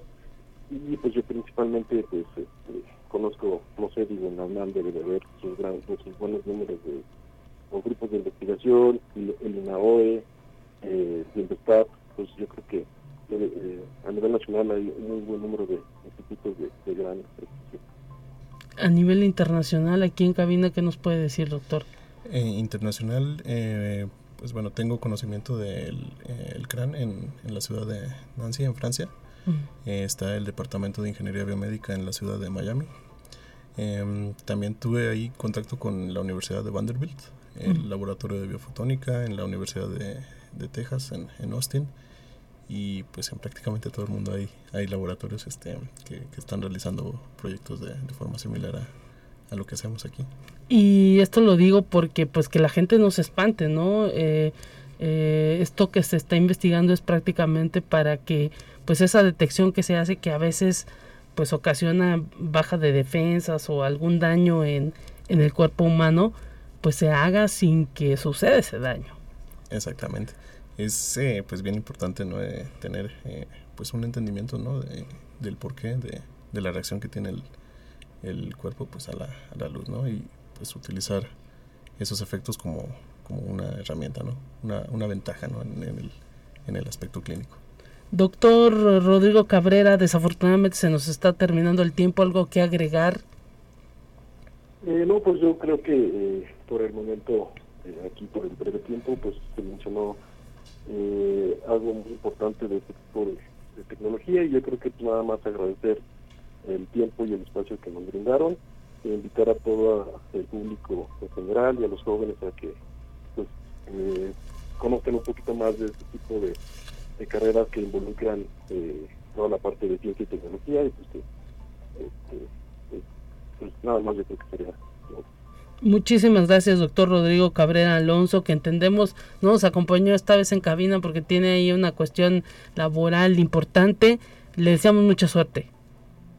[0.70, 5.04] Y pues yo principalmente pues este, conozco no sé digo en la UNAM debe de
[5.04, 5.58] haber sus,
[6.02, 7.02] sus buenos números de
[7.72, 10.22] o grupos de investigación, el, INAOE,
[10.82, 12.84] eh, pues yo creo que
[13.30, 17.80] eh, a nivel nacional hay un muy buen número de institutos de, gran prestigio.
[18.78, 21.84] A nivel internacional, aquí en cabina, ¿qué nos puede decir, doctor?
[22.30, 24.06] Eh, internacional, eh,
[24.36, 26.12] pues bueno, tengo conocimiento del
[26.54, 29.08] el CRAN en, en, la ciudad de Nancy, en Francia.
[29.86, 32.84] está el Departamento de Ingeniería Biomédica en la ciudad de Miami.
[33.76, 37.18] Em, también tuve ahí contacto con la Universidad de Vanderbilt
[37.58, 41.86] el laboratorio de biofotónica en la Universidad de, Texas, en, Austin.
[42.68, 47.80] Y pues en prácticamente todo el mundo hay, hay laboratorios este, que, están realizando proyectos
[47.80, 48.76] de, forma similar
[49.50, 50.24] a, lo que hacemos aquí.
[50.70, 54.06] Y esto lo digo porque pues que la gente no se espante, ¿no?
[54.06, 54.54] Eh,
[54.98, 58.50] eh, esto que se está investigando es prácticamente para que
[58.86, 60.86] pues esa detección que se hace que a veces
[61.34, 64.92] pues ocasiona baja de defensas o algún daño en,
[65.28, 66.32] en el cuerpo humano,
[66.82, 69.14] pues se haga sin que suceda ese daño.
[69.70, 70.34] Exactamente.
[70.76, 72.42] Es eh, pues bien importante ¿no?
[72.42, 74.80] Eh, tener eh, pues un entendimiento ¿no?
[74.80, 75.06] De,
[75.40, 76.20] del porqué de,
[76.52, 77.42] de, la reacción que tiene el,
[78.22, 80.08] el cuerpo pues a la, a la, luz ¿no?
[80.08, 80.24] y
[80.56, 81.26] pues utilizar
[81.98, 82.86] esos efectos como,
[83.24, 84.34] como una herramienta, ¿no?
[84.62, 85.62] una, una ventaja ¿no?
[85.62, 86.10] en, el,
[86.66, 87.56] en el aspecto clínico.
[88.10, 93.20] Doctor Rodrigo Cabrera, desafortunadamente se nos está terminando el tiempo, algo que agregar
[94.86, 97.52] eh, no, pues yo creo que eh, por el momento,
[97.84, 100.16] eh, aquí por el breve tiempo, pues se mencionó
[101.68, 103.38] algo muy importante de este tipo de,
[103.88, 105.98] tecnología y yo creo que nada más agradecer
[106.68, 108.56] el tiempo y el espacio que nos brindaron
[109.02, 112.74] e invitar a todo el público en general y a los jóvenes a que
[113.34, 113.48] pues
[114.78, 118.44] conozcan un poquito más de este tipo de, carreras que involucran
[119.34, 121.18] toda la parte de ciencia y tecnología y pues que
[122.04, 122.46] este,
[123.62, 124.74] pues, nada más yo creo que sería
[125.82, 131.00] Muchísimas gracias, doctor Rodrigo Cabrera Alonso, que entendemos no nos acompañó esta vez en cabina
[131.00, 132.44] porque tiene ahí una cuestión
[132.76, 134.20] laboral importante.
[134.54, 135.70] Le deseamos mucha suerte.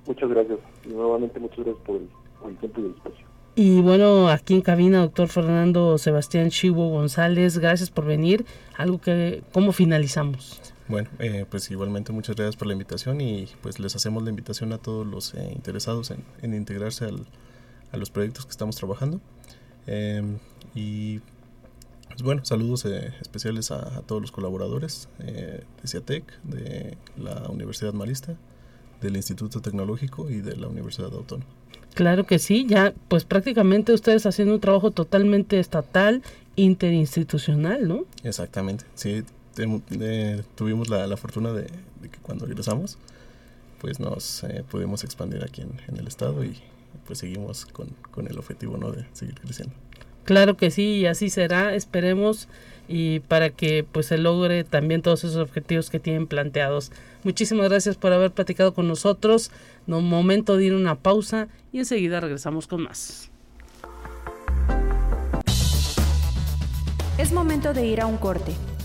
[0.07, 0.59] Muchas gracias.
[0.85, 3.25] Y nuevamente muchas gracias por el, tiempo y el espacio.
[3.55, 8.45] Y bueno, aquí en cabina, doctor Fernando Sebastián Chivo González, gracias por venir.
[8.77, 10.72] Algo que, ¿cómo finalizamos?
[10.87, 14.73] Bueno, eh, pues igualmente muchas gracias por la invitación y pues les hacemos la invitación
[14.73, 17.09] a todos los eh, interesados en, integrarse
[17.91, 19.21] a los proyectos que estamos trabajando.
[19.87, 20.39] Em,
[20.75, 21.19] y
[22.09, 28.35] pues bueno, saludos eh, especiales a, todos los colaboradores de CIATEC, de la Universidad Marista,
[29.01, 31.49] del Instituto Tecnológico y de la Universidad Autónoma.
[31.93, 36.23] Claro que sí, ya pues prácticamente ustedes haciendo un trabajo totalmente estatal,
[36.55, 38.05] interinstitucional, ¿no?
[38.23, 39.23] Exactamente, sí,
[39.57, 42.97] eh, tuvimos la, la fortuna de, que cuando regresamos,
[43.79, 46.57] pues nos eh, pudimos expandir aquí en, el estado y
[47.05, 48.91] pues seguimos con, con el objetivo ¿no?
[48.91, 49.75] de seguir creciendo.
[50.25, 52.47] Claro que sí, y así será, esperemos
[52.87, 56.91] y para que pues se logre también todos esos objetivos que tienen planteados.
[57.23, 59.51] Muchísimas gracias por haber platicado con nosotros.
[59.85, 63.29] No momento de ir a una pausa y enseguida regresamos con más.
[67.17, 68.53] Es momento de ir a un corte.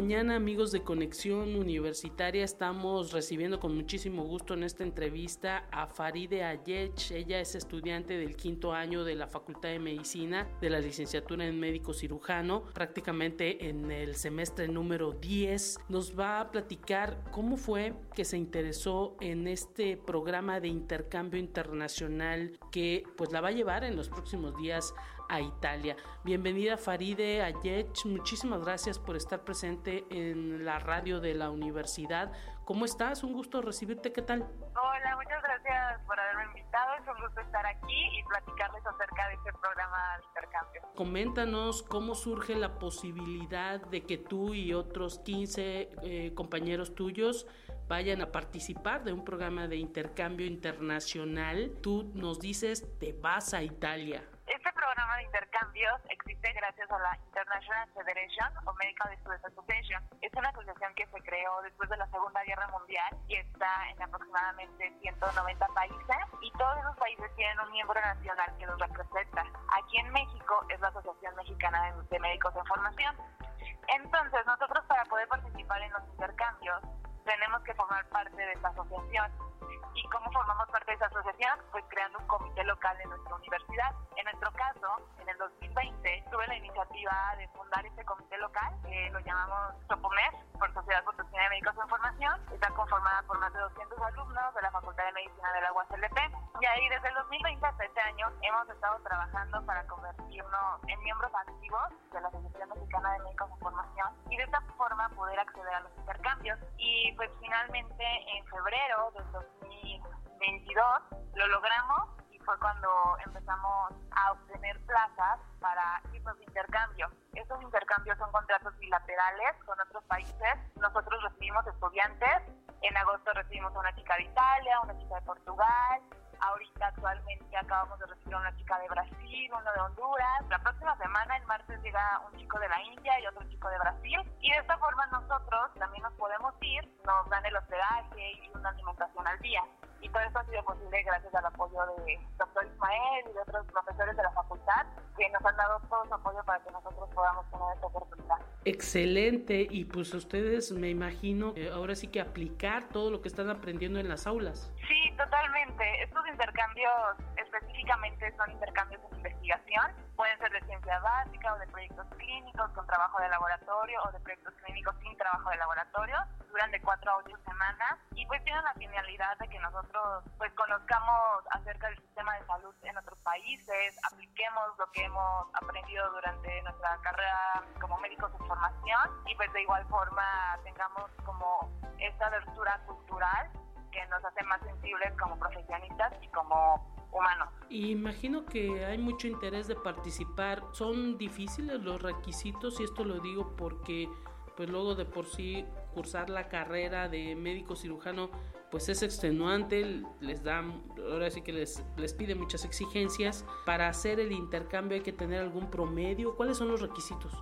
[0.00, 6.44] Mañana, amigos de Conexión Universitaria, estamos recibiendo con muchísimo gusto en esta entrevista a Faride
[6.44, 7.10] Ayech.
[7.10, 11.58] Ella es estudiante del quinto año de la Facultad de Medicina de la licenciatura en
[11.58, 15.80] médico cirujano, prácticamente en el semestre número 10.
[15.88, 22.56] Nos va a platicar cómo fue que se interesó en este programa de intercambio internacional
[22.70, 24.94] que pues la va a llevar en los próximos días
[25.28, 25.96] a Italia.
[26.24, 32.32] Bienvenida Faride Ayech, muchísimas gracias por estar presente en la radio de la universidad.
[32.64, 33.22] ¿Cómo estás?
[33.22, 34.40] Un gusto recibirte, ¿qué tal?
[34.42, 39.34] Hola, muchas gracias por haberme invitado, es un gusto estar aquí y platicarles acerca de
[39.34, 40.82] este programa de intercambio.
[40.94, 47.46] Coméntanos cómo surge la posibilidad de que tú y otros 15 eh, compañeros tuyos
[47.88, 51.72] vayan a participar de un programa de intercambio internacional.
[51.82, 54.22] Tú nos dices, te vas a Italia.
[54.88, 60.02] Programa de intercambios existe gracias a la International Federation of Medical Students Association.
[60.22, 64.02] Es una asociación que se creó después de la Segunda Guerra Mundial y está en
[64.02, 69.44] aproximadamente 190 países y todos esos países tienen un miembro nacional que los representa.
[69.76, 73.14] Aquí en México es la Asociación Mexicana de Médicos de Formación.
[73.88, 76.80] Entonces, nosotros para poder participar en los intercambios
[77.28, 79.30] tenemos que formar parte de esta asociación
[79.98, 81.58] ¿Y cómo formamos parte de esa asociación?
[81.72, 83.92] Pues creando un comité local en nuestra universidad.
[84.16, 89.10] En nuestro caso, en el 2020, tuve la iniciativa de fundar este comité local, que
[89.10, 92.40] lo llamamos SOPOMER, por Sociedad Potosina de Médicos en Formación.
[92.52, 96.18] Está conformada por más de 200 alumnos de la Facultad de Medicina de la UASLP.
[96.60, 101.32] Y ahí, desde el 2020 hasta este año, hemos estado trabajando para convertirnos en miembros
[101.34, 105.74] activos de la Asociación Mexicana de Médicos en Formación y de esta forma poder acceder
[105.74, 106.58] a los intercambios.
[106.76, 108.04] Y pues finalmente,
[108.36, 110.84] en febrero del 2020, 2022
[111.34, 112.88] lo logramos y fue cuando
[113.26, 117.10] empezamos a obtener plazas para tipos de intercambio.
[117.34, 120.54] Estos intercambios son contratos bilaterales con otros países.
[120.76, 122.42] Nosotros recibimos estudiantes.
[122.82, 126.00] En agosto recibimos a una chica de Italia, una chica de Portugal,
[126.40, 130.48] Ahorita actualmente acabamos de recibir a una chica de Brasil, uno de Honduras.
[130.48, 133.78] La próxima semana, el martes, llega un chico de la India y otro chico de
[133.78, 134.20] Brasil.
[134.40, 138.70] Y de esta forma nosotros también nos podemos ir, nos dan el hospedaje y una
[138.70, 139.62] alimentación al día.
[140.00, 143.66] Y todo esto ha sido posible gracias al apoyo de doctor Ismael y de otros
[143.66, 147.50] profesores de la facultad que nos han dado todo su apoyo para que nosotros podamos
[147.50, 148.38] tener esta oportunidad.
[148.64, 153.98] Excelente, y pues ustedes me imagino ahora sí que aplicar todo lo que están aprendiendo
[153.98, 154.72] en las aulas.
[154.86, 156.02] Sí, totalmente.
[156.02, 156.92] Estos intercambios
[157.36, 162.86] específicamente son intercambios de investigación, pueden ser de ciencia básica o de proyectos clínicos con
[162.86, 166.16] trabajo de laboratorio o de proyectos clínicos sin trabajo de laboratorio,
[166.50, 169.87] duran de 4 a 8 semanas y pues tienen la finalidad de que nosotros
[170.38, 176.10] pues conozcamos acerca del sistema de salud en otros países, apliquemos lo que hemos aprendido
[176.12, 182.26] durante nuestra carrera como médicos de formación y pues de igual forma tengamos como esta
[182.26, 183.50] abertura cultural
[183.90, 187.48] que nos hace más sensibles como profesionistas y como humanos.
[187.70, 190.62] Imagino que hay mucho interés de participar.
[190.72, 192.80] ¿Son difíciles los requisitos?
[192.80, 194.08] Y esto lo digo porque
[194.56, 198.30] pues luego de por sí cursar la carrera de médico cirujano
[198.70, 200.62] pues es extenuante, les da,
[201.10, 203.44] ahora sí que les, les pide muchas exigencias.
[203.64, 206.36] Para hacer el intercambio hay que tener algún promedio.
[206.36, 207.32] ¿Cuáles son los requisitos?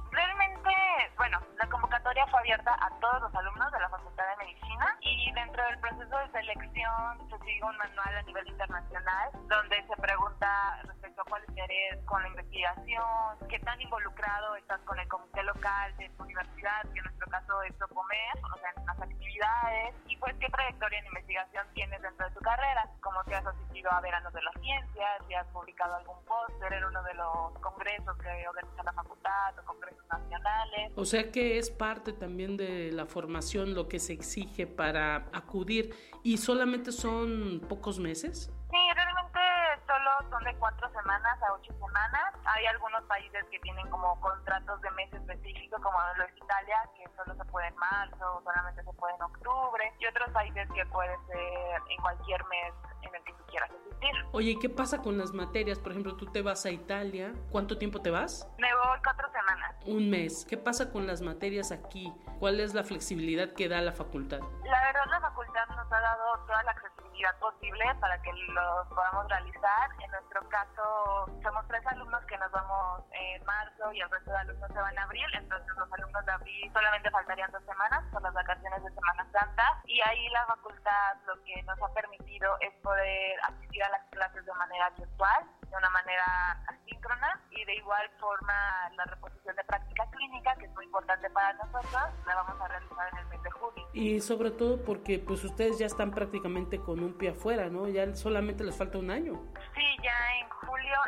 [2.16, 5.78] Convocatoria fue abierta a todos los alumnos de la Facultad de Medicina y dentro del
[5.80, 11.24] proceso de selección se sigue un manual a nivel internacional donde se pregunta respecto a
[11.24, 16.22] cuál interés con la investigación, qué tan involucrado estás con el comité local de tu
[16.22, 20.48] universidad, que en nuestro caso es Socomer, o sea, en las actividades, y pues qué
[20.48, 24.42] trayectoria en investigación tienes dentro de tu carrera, como te has asistido a veranos de
[24.42, 28.92] las ciencias, si has publicado algún póster en uno de los congresos que organiza la
[28.92, 30.92] facultad o congresos nacionales.
[30.96, 35.94] O sea que es parte también de la formación lo que se exige para acudir
[36.22, 38.50] y solamente son pocos meses.
[38.70, 39.38] Sí, realmente
[39.86, 42.34] solo son de cuatro semanas a ocho semanas.
[42.44, 47.04] Hay algunos países que tienen como contratos de mes específicos, como lo es Italia, que
[47.16, 51.16] solo se puede en marzo, solamente se puede en octubre, y otros países que puede
[51.26, 54.26] ser en cualquier mes en el que tú quieras asistir.
[54.32, 55.78] Oye, ¿qué pasa con las materias?
[55.78, 58.48] Por ejemplo, tú te vas a Italia, ¿cuánto tiempo te vas?
[58.58, 59.74] Me voy cuatro semanas.
[59.86, 60.44] Un mes.
[60.48, 62.12] ¿Qué pasa con las materias aquí?
[62.38, 64.40] ¿Cuál es la flexibilidad que da la facultad?
[64.64, 69.28] La verdad, la facultad nos ha dado toda la accesibilidad posible para que lo podamos
[69.28, 69.65] realizar.
[69.98, 74.36] En nuestro caso, somos tres alumnos que nos vamos en marzo y el resto de
[74.36, 75.26] alumnos se van en abril.
[75.34, 79.82] Entonces, los alumnos de abril solamente faltarían dos semanas por las vacaciones de Semana Santa.
[79.86, 84.44] Y ahí la facultad lo que nos ha permitido es poder asistir a las clases
[84.44, 86.24] de manera virtual, de una manera
[86.68, 88.54] asíncrona y de igual forma
[88.96, 93.08] la reposición de práctica clínica, que es muy importante para nosotros, la vamos a realizar
[93.12, 93.88] en el mes de julio.
[93.92, 97.88] Y sobre todo porque pues ustedes ya están prácticamente con un pie afuera, ¿no?
[97.88, 99.34] Ya solamente les falta un año.
[99.74, 100.45] Sí, ya en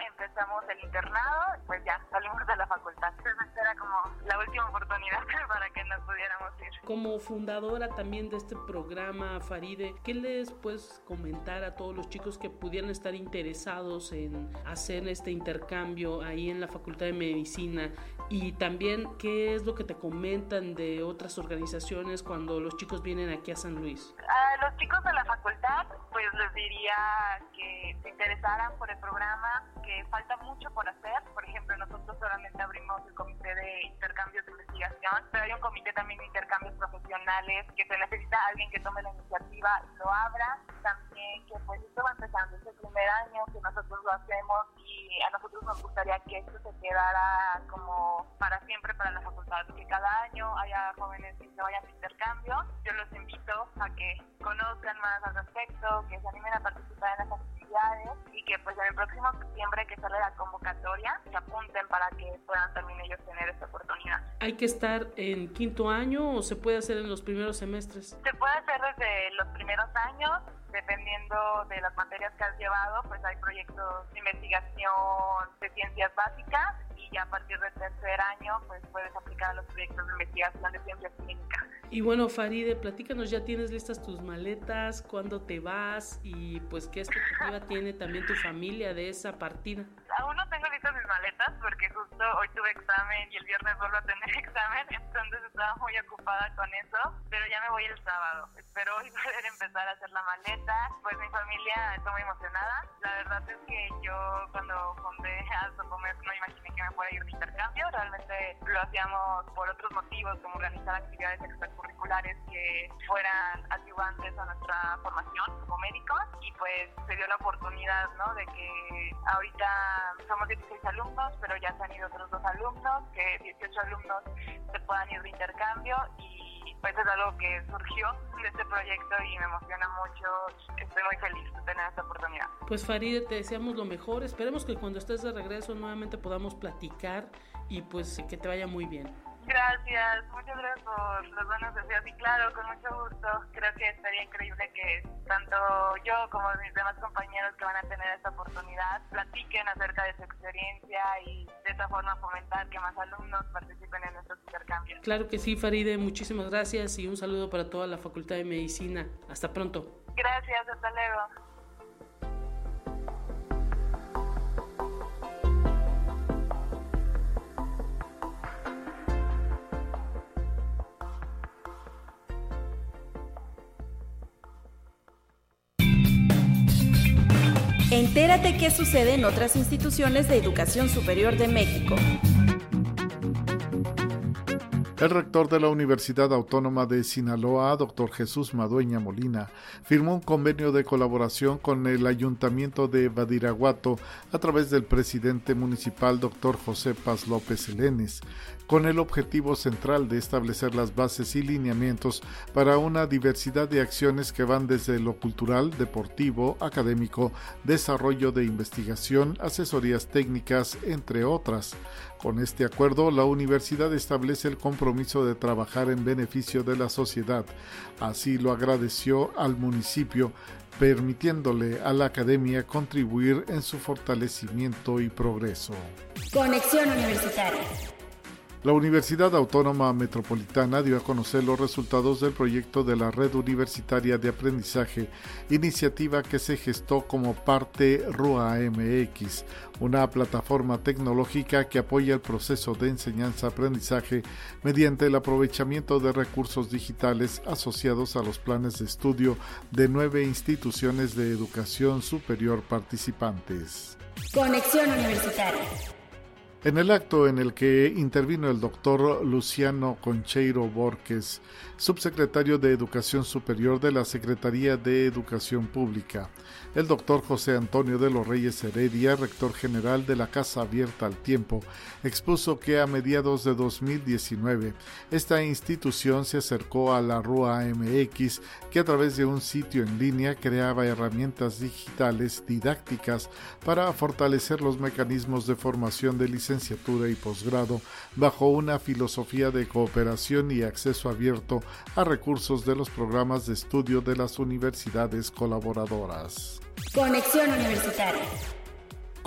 [0.05, 3.13] empezamos el internado, pues ya salimos de la facultad.
[3.19, 3.97] Entonces era como
[4.27, 6.81] la última oportunidad para que nos pudiéramos ir.
[6.87, 12.39] Como fundadora también de este programa, Faride, ¿qué les puedes comentar a todos los chicos
[12.39, 17.93] que pudieran estar interesados en hacer este intercambio ahí en la Facultad de Medicina?
[18.31, 23.31] Y también, ¿qué es lo que te comentan de otras organizaciones cuando los chicos vienen
[23.31, 24.15] aquí a San Luis?
[24.19, 29.65] A los chicos de la facultad, pues les diría que se interesaran por el programa,
[29.83, 31.23] que falta mucho por hacer.
[31.33, 35.91] Por ejemplo, nosotros solamente abrimos el comité de intercambios de investigación, pero hay un comité
[35.95, 40.59] también de intercambios profesionales que se necesita alguien que tome la iniciativa y lo abra.
[40.83, 45.23] También que pues esto va empezando, es el primer año que nosotros lo hacemos y
[45.23, 49.87] a nosotros nos gustaría que esto se quedara como para siempre para la facultad, que
[49.87, 52.55] cada año haya jóvenes que se vayan de intercambio.
[52.85, 57.29] Yo los invito a que conozcan más al respecto, que se animen a participar en
[57.29, 57.58] las actividades
[58.33, 62.41] y que pues en el próximo septiembre que sale la convocatoria se apunten para que
[62.47, 64.21] puedan también ellos tener esta oportunidad.
[64.41, 68.17] ¿Hay que estar en quinto año o se puede hacer en los primeros semestres?
[68.23, 70.31] Se puede hacer desde los primeros años,
[70.73, 74.93] dependiendo de las materias que has llevado, pues hay proyectos de investigación
[75.61, 79.65] de ciencias básicas y ya a partir del tercer año pues puedes aplicar a los
[79.67, 81.65] proyectos de investigación de ciencias clínicas.
[81.91, 85.01] Y bueno, Faride, platícanos, ¿ya tienes listas tus maletas?
[85.01, 86.21] ¿Cuándo te vas?
[86.23, 89.87] Y pues, ¿qué expectativa tiene también tu familia de esa partida?
[90.19, 93.97] Aún no tengo listas mis maletas porque justo hoy tuve examen y el viernes vuelvo
[93.97, 96.99] a tener examen, entonces estaba muy ocupada con eso,
[97.31, 98.49] pero ya me voy el sábado.
[98.57, 100.91] Espero hoy poder empezar a hacer la maleta.
[101.03, 102.85] Pues mi familia está muy emocionada.
[103.01, 107.25] La verdad es que yo cuando fundé Alzocomer no imaginé que me fuera a ir
[107.25, 107.91] de intercambio.
[107.91, 114.99] Realmente lo hacíamos por otros motivos, como organizar actividades extracurriculares que fueran ayudantes a nuestra
[115.03, 118.35] formación como médicos y pues se dio la oportunidad, ¿no?
[118.35, 123.39] De que ahorita somos 16 alumnos, pero ya se han ido otros dos alumnos, que
[123.43, 124.23] 18 alumnos
[124.73, 129.39] se puedan ir de intercambio y pues es algo que surgió de este proyecto y
[129.39, 130.77] me emociona mucho.
[130.77, 132.47] Estoy muy feliz de tener esta oportunidad.
[132.67, 134.23] Pues Faride, te deseamos lo mejor.
[134.23, 137.31] Esperemos que cuando estés de regreso nuevamente podamos platicar
[137.69, 139.13] y pues que te vaya muy bien.
[139.49, 143.29] Gracias, muchas gracias por los buenos deseos y claro, con mucho gusto.
[143.53, 145.57] Creo que estaría increíble que tanto
[146.05, 150.25] yo como mis demás compañeros que van a tener esta oportunidad platiquen acerca de su
[150.25, 155.01] experiencia y de esta forma fomentar que más alumnos participen en nuestros intercambios.
[155.01, 159.07] Claro que sí, Faride, muchísimas gracias y un saludo para toda la Facultad de Medicina.
[159.31, 160.05] Hasta pronto.
[160.15, 161.49] Gracias, hasta luego.
[177.91, 181.97] Entérate qué sucede en otras instituciones de educación superior de México.
[185.01, 189.49] El rector de la Universidad Autónoma de Sinaloa, doctor Jesús Madueña Molina,
[189.85, 193.99] firmó un convenio de colaboración con el Ayuntamiento de Badiraguato
[194.33, 198.21] a través del presidente municipal, doctor José Paz López Elenes,
[198.69, 204.31] con el objetivo central de establecer las bases y lineamientos para una diversidad de acciones
[204.31, 207.33] que van desde lo cultural, deportivo, académico,
[207.65, 211.75] desarrollo de investigación, asesorías técnicas, entre otras.
[212.19, 217.47] Con este acuerdo, la universidad establece el compromiso de trabajar en beneficio de la sociedad.
[218.01, 220.31] Así lo agradeció al municipio,
[220.79, 225.73] permitiéndole a la academia contribuir en su fortalecimiento y progreso.
[226.35, 227.63] Conexión Universitaria.
[228.65, 234.19] La Universidad Autónoma Metropolitana dio a conocer los resultados del proyecto de la Red Universitaria
[234.19, 235.09] de Aprendizaje,
[235.49, 239.45] iniciativa que se gestó como parte RUA MX,
[239.79, 244.23] una plataforma tecnológica que apoya el proceso de enseñanza-aprendizaje
[244.65, 249.37] mediante el aprovechamiento de recursos digitales asociados a los planes de estudio
[249.71, 253.97] de nueve instituciones de educación superior participantes.
[254.35, 255.98] Conexión Universitaria.
[256.65, 261.41] En el acto en el que intervino el doctor Luciano Concheiro Borges,
[261.77, 266.29] subsecretario de Educación Superior de la Secretaría de Educación Pública,
[266.75, 271.17] el doctor José Antonio de los Reyes Heredia, rector general de la Casa Abierta al
[271.17, 271.61] Tiempo,
[272.05, 274.75] expuso que a mediados de 2019
[275.11, 278.41] esta institución se acercó a la RUA MX,
[278.71, 283.31] que a través de un sitio en línea creaba herramientas digitales didácticas
[283.65, 287.81] para fortalecer los mecanismos de formación de licenciatura y posgrado
[288.17, 291.63] bajo una filosofía de cooperación y acceso abierto
[291.97, 296.61] a recursos de los programas de estudio de las universidades colaboradoras.
[296.95, 298.23] Conexión Universitaria.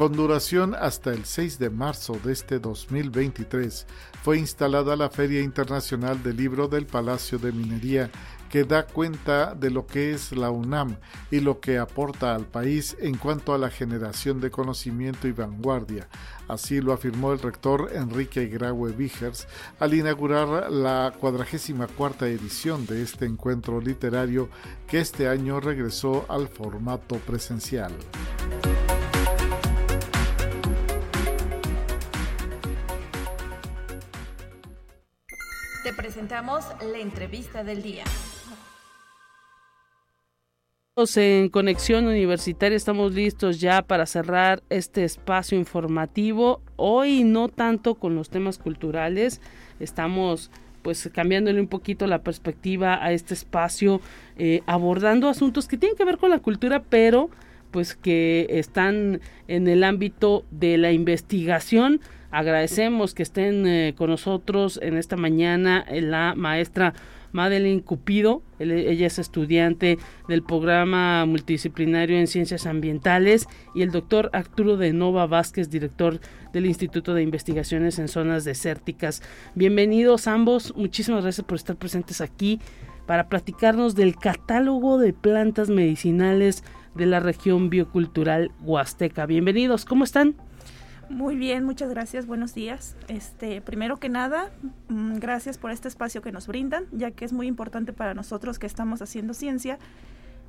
[0.02, 3.86] Con duración hasta el 6 de marzo de este 2023,
[4.24, 8.10] fue instalada la Feria Internacional del Libro del Palacio de Minería,
[8.50, 10.98] que da cuenta de lo que es la UNAM
[11.30, 16.10] y lo que aporta al país en cuanto a la generación de conocimiento y vanguardia.
[16.48, 19.48] Así lo afirmó el rector Enrique Graue Vigers
[19.80, 24.50] al inaugurar la 44 edición de este encuentro literario
[24.88, 27.94] que este año regresó al formato presencial.
[36.12, 38.04] Presentamos la entrevista del día.
[41.16, 46.62] En Conexión Universitaria estamos listos ya para cerrar este espacio informativo.
[46.76, 49.40] Hoy no tanto con los temas culturales,
[49.80, 50.52] estamos
[50.82, 54.02] pues cambiándole un poquito la perspectiva a este espacio,
[54.36, 57.30] eh, abordando asuntos que tienen que ver con la cultura, pero
[57.72, 62.02] pues que están en el ámbito de la investigación.
[62.32, 66.94] Agradecemos que estén eh, con nosotros en esta mañana la maestra
[67.34, 68.42] Madeline Cupido.
[68.60, 75.28] ella es estudiante del programa multidisciplinario en ciencias ambientales y el doctor Arturo de Nova
[75.28, 76.20] Vázquez, director
[76.54, 79.22] del Instituto de Investigaciones en Zonas Desérticas.
[79.56, 80.74] Bienvenidos ambos.
[80.76, 82.60] Muchísimas gracias por estar presentes aquí
[83.06, 86.64] para platicarnos del catálogo de plantas medicinales
[86.96, 89.26] de la región biocultural Huasteca.
[89.26, 90.36] Bienvenidos, ¿cómo están?
[91.12, 92.96] Muy bien, muchas gracias, buenos días.
[93.10, 94.50] Este, primero que nada,
[94.88, 98.60] mm, gracias por este espacio que nos brindan, ya que es muy importante para nosotros
[98.60, 99.78] que estamos haciendo ciencia,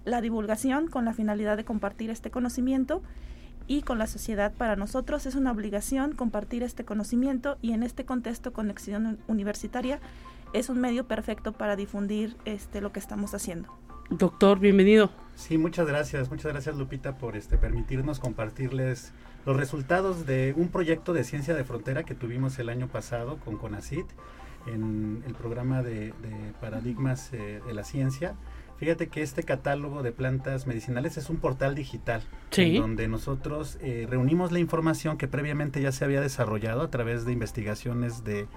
[0.05, 3.03] la divulgación con la finalidad de compartir este conocimiento
[3.67, 8.05] y con la sociedad para nosotros es una obligación compartir este conocimiento y en este
[8.05, 9.99] contexto conexión universitaria
[10.53, 13.69] es un medio perfecto para difundir este lo que estamos haciendo.
[14.11, 15.11] Doctor, bienvenido.
[15.35, 19.13] Sí, muchas gracias, muchas gracias Lupita por este permitirnos compartirles
[19.45, 23.57] los resultados de un proyecto de ciencia de frontera que tuvimos el año pasado con
[23.57, 24.07] CONACIT
[24.67, 26.13] en el programa de,
[26.61, 28.35] paradigmas eh, de la ciencia.
[28.83, 32.21] Fíjate que este catálogo de plantas medicinales es un portal digital
[32.81, 37.33] donde nosotros eh, reunimos la información que previamente ya se había desarrollado a través de
[37.33, 38.49] investigaciones de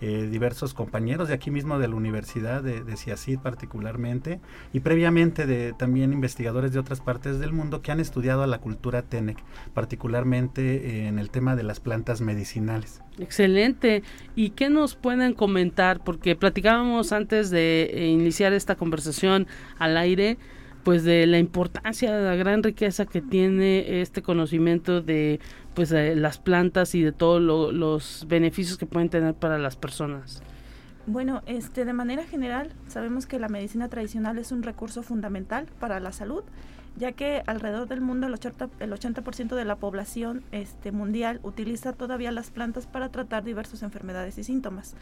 [0.00, 4.40] eh, diversos compañeros de aquí mismo de la Universidad de, de CIACID particularmente
[4.72, 8.58] y previamente de también investigadores de otras partes del mundo que han estudiado a la
[8.58, 9.38] cultura TENEC,
[9.74, 13.00] particularmente en el tema de las plantas medicinales.
[13.18, 14.02] Excelente.
[14.34, 16.02] ¿Y qué nos pueden comentar?
[16.04, 19.46] Porque platicábamos antes de eh, iniciar esta conversación
[19.78, 20.38] al aire
[20.84, 25.40] pues de la importancia, de la gran riqueza que tiene este conocimiento de
[25.74, 30.42] pues las plantas y de todos los beneficios que pueden tener para las personas.
[31.06, 36.00] Bueno, este de manera general sabemos que la medicina tradicional es un recurso fundamental para
[36.00, 36.42] la salud,
[36.96, 41.92] ya que alrededor del mundo el 80%, el 80 de la población este, mundial utiliza
[41.92, 44.96] todavía las plantas para tratar diversas enfermedades y síntomas.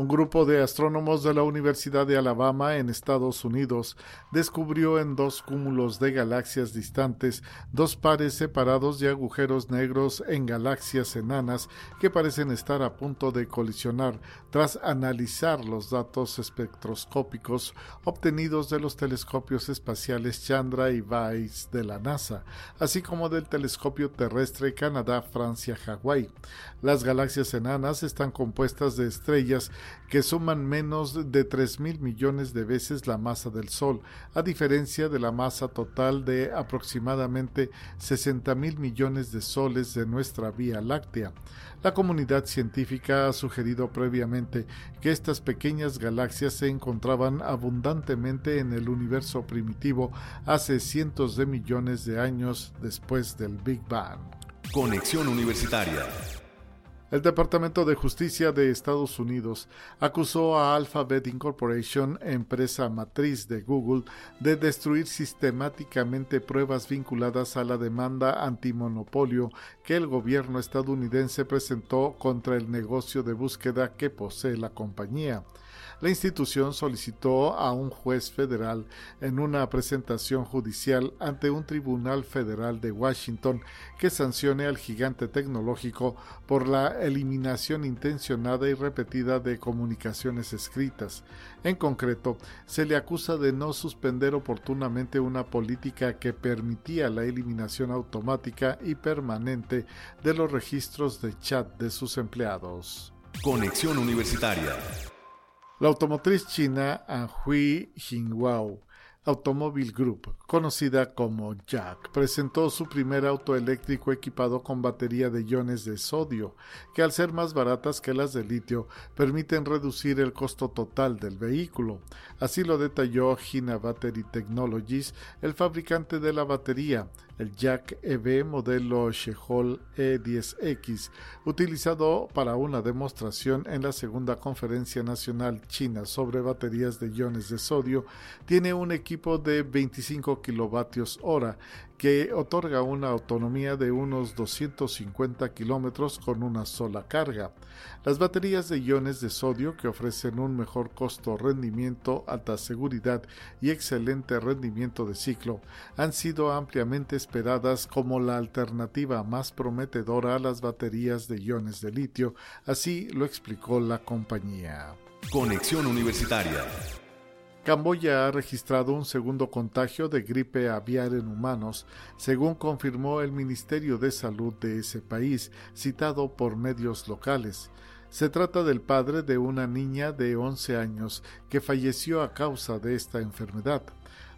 [0.00, 3.98] Un grupo de astrónomos de la Universidad de Alabama en Estados Unidos
[4.32, 11.16] descubrió en dos cúmulos de galaxias distantes dos pares separados de agujeros negros en galaxias
[11.16, 11.68] enanas
[12.00, 17.74] que parecen estar a punto de colisionar tras analizar los datos espectroscópicos
[18.04, 22.42] obtenidos de los telescopios espaciales Chandra y Vice de la NASA,
[22.78, 26.30] así como del telescopio terrestre Canadá-Francia-Hawái.
[26.80, 29.70] Las galaxias enanas están compuestas de estrellas
[30.08, 34.00] que suman menos de 3 mil millones de veces la masa del Sol,
[34.34, 40.50] a diferencia de la masa total de aproximadamente 60 mil millones de soles de nuestra
[40.50, 41.32] Vía Láctea.
[41.82, 44.66] La comunidad científica ha sugerido previamente
[45.00, 50.12] que estas pequeñas galaxias se encontraban abundantemente en el universo primitivo
[50.44, 54.20] hace cientos de millones de años después del Big Bang.
[54.72, 56.06] Conexión Universitaria
[57.10, 64.04] el Departamento de Justicia de Estados Unidos acusó a Alphabet Incorporation, empresa matriz de Google,
[64.38, 69.50] de destruir sistemáticamente pruebas vinculadas a la demanda antimonopolio
[69.82, 75.42] que el gobierno estadounidense presentó contra el negocio de búsqueda que posee la compañía.
[76.00, 78.86] La institución solicitó a un juez federal
[79.20, 83.60] en una presentación judicial ante un tribunal federal de Washington
[83.98, 91.22] que sancione al gigante tecnológico por la eliminación intencionada y repetida de comunicaciones escritas.
[91.64, 97.90] En concreto, se le acusa de no suspender oportunamente una política que permitía la eliminación
[97.90, 99.84] automática y permanente
[100.24, 103.12] de los registros de chat de sus empleados.
[103.42, 104.76] Conexión Universitaria.
[105.80, 108.82] La automotriz china Anhui Jinhuao
[109.24, 115.86] Automobile Group, conocida como Jack, presentó su primer auto eléctrico equipado con batería de iones
[115.86, 116.54] de sodio,
[116.94, 121.38] que al ser más baratas que las de litio, permiten reducir el costo total del
[121.38, 122.00] vehículo.
[122.40, 127.08] Así lo detalló Hina Battery Technologies, el fabricante de la batería,
[127.40, 131.10] el Jack EV modelo Shehol E10X,
[131.46, 137.56] utilizado para una demostración en la segunda conferencia nacional china sobre baterías de iones de
[137.56, 138.04] sodio,
[138.44, 141.58] tiene un equipo de 25 kilovatios hora
[142.00, 147.50] que otorga una autonomía de unos 250 kilómetros con una sola carga.
[148.06, 153.22] Las baterías de iones de sodio que ofrecen un mejor costo-rendimiento, alta seguridad
[153.60, 155.60] y excelente rendimiento de ciclo
[155.98, 161.92] han sido ampliamente esperadas como la alternativa más prometedora a las baterías de iones de
[161.92, 162.34] litio,
[162.64, 164.94] así lo explicó la compañía.
[165.30, 166.64] Conexión Universitaria.
[167.64, 171.84] Camboya ha registrado un segundo contagio de gripe aviar en humanos,
[172.16, 177.70] según confirmó el Ministerio de Salud de ese país, citado por medios locales.
[178.08, 182.94] Se trata del padre de una niña de 11 años que falleció a causa de
[182.94, 183.82] esta enfermedad.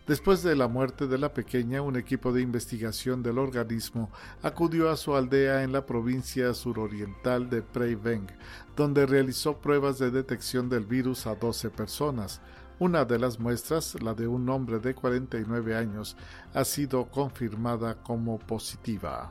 [0.07, 4.11] Después de la muerte de la pequeña, un equipo de investigación del organismo
[4.43, 8.27] acudió a su aldea en la provincia suroriental de Prey Veng,
[8.75, 12.41] donde realizó pruebas de detección del virus a 12 personas.
[12.83, 16.16] Una de las muestras, la de un hombre de 49 años,
[16.53, 19.30] ha sido confirmada como positiva.